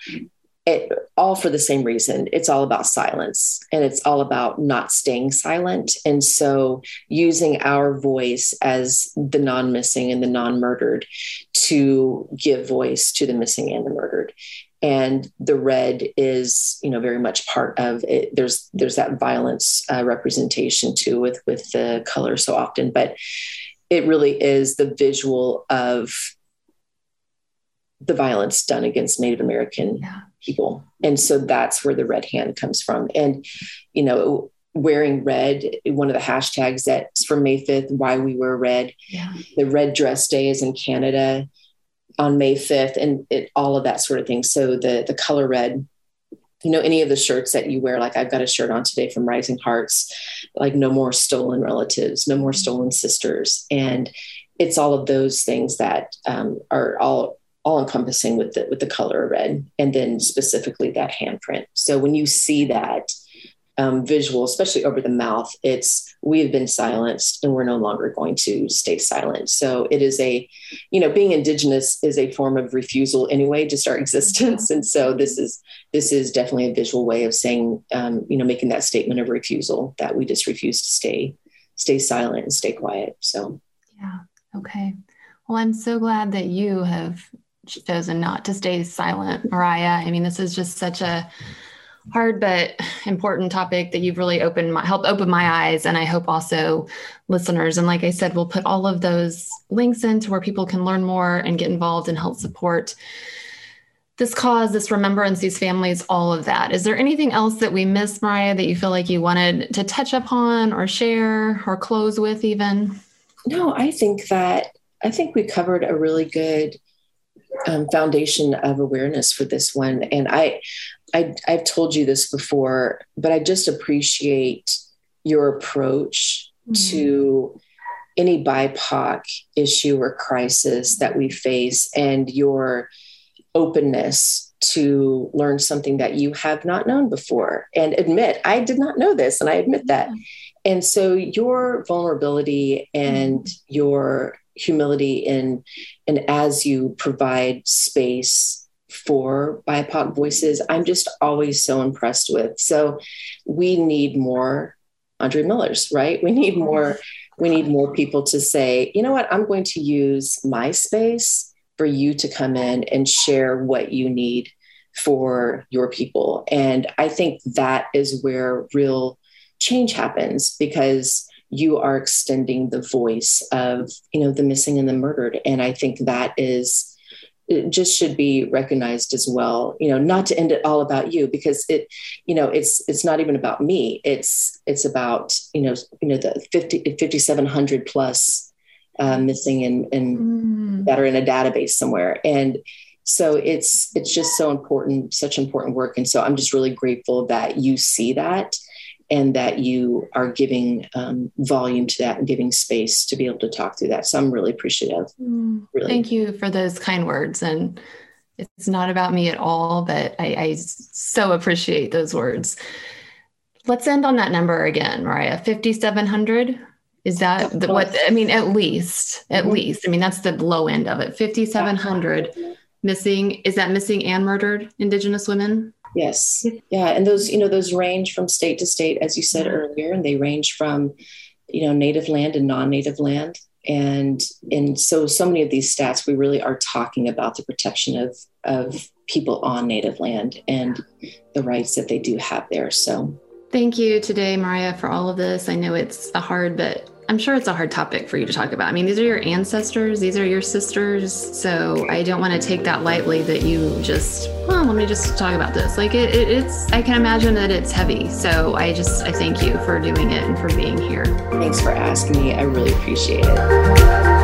[0.65, 2.27] it, all for the same reason.
[2.33, 5.95] It's all about silence and it's all about not staying silent.
[6.05, 11.05] And so using our voice as the non missing and the non murdered
[11.53, 14.33] to give voice to the missing and the murdered.
[14.81, 18.35] And the red is, you know, very much part of it.
[18.35, 23.15] There's there's that violence uh, representation too with with the color so often, but
[23.89, 26.13] it really is the visual of
[28.01, 30.21] the violence done against Native American yeah.
[30.45, 30.83] People.
[31.03, 33.09] And so that's where the red hand comes from.
[33.15, 33.45] And,
[33.93, 38.55] you know, wearing red, one of the hashtags that's from May 5th, why we wear
[38.55, 38.93] red.
[39.07, 39.33] Yeah.
[39.55, 41.47] The red dress day is in Canada
[42.19, 44.43] on May 5th and it, all of that sort of thing.
[44.43, 45.87] So the, the color red,
[46.63, 48.83] you know, any of the shirts that you wear, like I've got a shirt on
[48.83, 50.13] today from Rising Hearts,
[50.55, 53.65] like no more stolen relatives, no more stolen sisters.
[53.71, 54.11] And
[54.59, 58.87] it's all of those things that um, are all all encompassing with the with the
[58.87, 61.65] color red and then specifically that handprint.
[61.73, 63.11] So when you see that
[63.77, 68.13] um, visual especially over the mouth it's we have been silenced and we're no longer
[68.15, 69.49] going to stay silent.
[69.49, 70.47] So it is a
[70.91, 74.69] you know being indigenous is a form of refusal anyway just our existence.
[74.69, 75.59] And so this is
[75.91, 79.27] this is definitely a visual way of saying um, you know making that statement of
[79.27, 81.35] refusal that we just refuse to stay
[81.75, 83.17] stay silent and stay quiet.
[83.19, 83.59] So.
[83.97, 84.19] Yeah.
[84.55, 84.95] Okay.
[85.47, 87.29] Well i'm so glad that you have
[87.67, 90.05] chosen not to stay silent, Mariah.
[90.05, 91.29] I mean, this is just such a
[92.13, 96.05] hard but important topic that you've really opened my helped open my eyes and i
[96.05, 96.87] hope also
[97.27, 97.77] listeners.
[97.77, 101.03] And like i said we'll put all of those links into where people can learn
[101.03, 102.95] more and get involved and help support
[104.17, 106.71] this cause this remembrance these families all of that.
[106.71, 109.83] Is there anything else that we missed mariah that you feel like you wanted to
[109.83, 112.99] touch upon or share or close with even?
[113.47, 116.77] No i think that i think we covered a really good
[117.67, 120.03] um, foundation of awareness for this one.
[120.03, 120.61] And I,
[121.13, 124.77] I, I've told you this before, but I just appreciate
[125.23, 126.91] your approach mm-hmm.
[126.91, 127.59] to
[128.17, 129.21] any BIPOC
[129.55, 132.89] issue or crisis that we face and your
[133.53, 138.97] openness to learn something that you have not known before and admit, I did not
[138.97, 140.09] know this, and I admit that.
[140.63, 143.73] And so your vulnerability and mm-hmm.
[143.73, 145.63] your humility in
[146.07, 152.59] and as you provide space for BIPOC voices, I'm just always so impressed with.
[152.59, 152.99] So
[153.45, 154.75] we need more
[155.19, 156.21] Andre Millers, right?
[156.23, 156.97] We need more,
[157.37, 161.53] we need more people to say, you know what, I'm going to use my space
[161.77, 164.49] for you to come in and share what you need
[164.95, 166.45] for your people.
[166.49, 169.19] And I think that is where real
[169.59, 174.93] change happens because you are extending the voice of you know the missing and the
[174.93, 175.39] murdered.
[175.45, 176.91] And i think that is
[177.47, 181.13] it just should be recognized as well you know not to end it all about
[181.13, 181.87] you because it
[182.25, 184.01] you know it's it's not even about me.
[184.03, 188.51] It's it's about you know you know the 50 5700 plus
[188.99, 190.85] uh, missing and and mm.
[190.85, 192.19] that are in a database somewhere.
[192.25, 192.57] And
[193.03, 195.97] so it's it's just so important such important work.
[195.97, 198.55] And so i'm just really grateful that you see that
[199.09, 203.39] and that you are giving um, volume to that and giving space to be able
[203.39, 204.05] to talk through that.
[204.05, 205.07] So I'm really appreciative.
[205.21, 205.87] Mm, really.
[205.87, 207.43] Thank you for those kind words.
[207.43, 207.79] And
[208.37, 212.57] it's not about me at all, but I, I so appreciate those words.
[213.67, 215.37] Let's end on that number again, Mariah.
[215.37, 216.59] 5,700.
[217.03, 218.31] Is that the, what I mean?
[218.31, 219.53] At least, at mm-hmm.
[219.53, 219.87] least.
[219.87, 221.15] I mean, that's the low end of it.
[221.17, 223.31] 5,700 missing.
[223.45, 225.74] Is that missing and murdered Indigenous women?
[225.95, 226.45] Yes.
[226.69, 226.87] Yeah.
[226.89, 229.55] And those, you know, those range from state to state, as you said mm-hmm.
[229.55, 230.93] earlier, and they range from,
[231.47, 233.39] you know, native land and non native land.
[233.67, 234.21] And
[234.51, 238.15] and so so many of these stats, we really are talking about the protection of
[238.43, 240.83] of people on native land and
[241.33, 242.69] the rights that they do have there.
[242.69, 243.19] So
[243.51, 245.49] thank you today, Maria, for all of this.
[245.49, 248.33] I know it's a hard but I'm sure it's a hard topic for you to
[248.33, 248.67] talk about.
[248.67, 251.13] I mean, these are your ancestors, these are your sisters.
[251.13, 255.35] So I don't want to take that lightly that you just, let me just talk
[255.35, 255.77] about this.
[255.77, 258.09] Like it, it, it's, I can imagine that it's heavy.
[258.09, 261.05] So I just, I thank you for doing it and for being here.
[261.31, 262.33] Thanks for asking me.
[262.33, 264.14] I really appreciate it.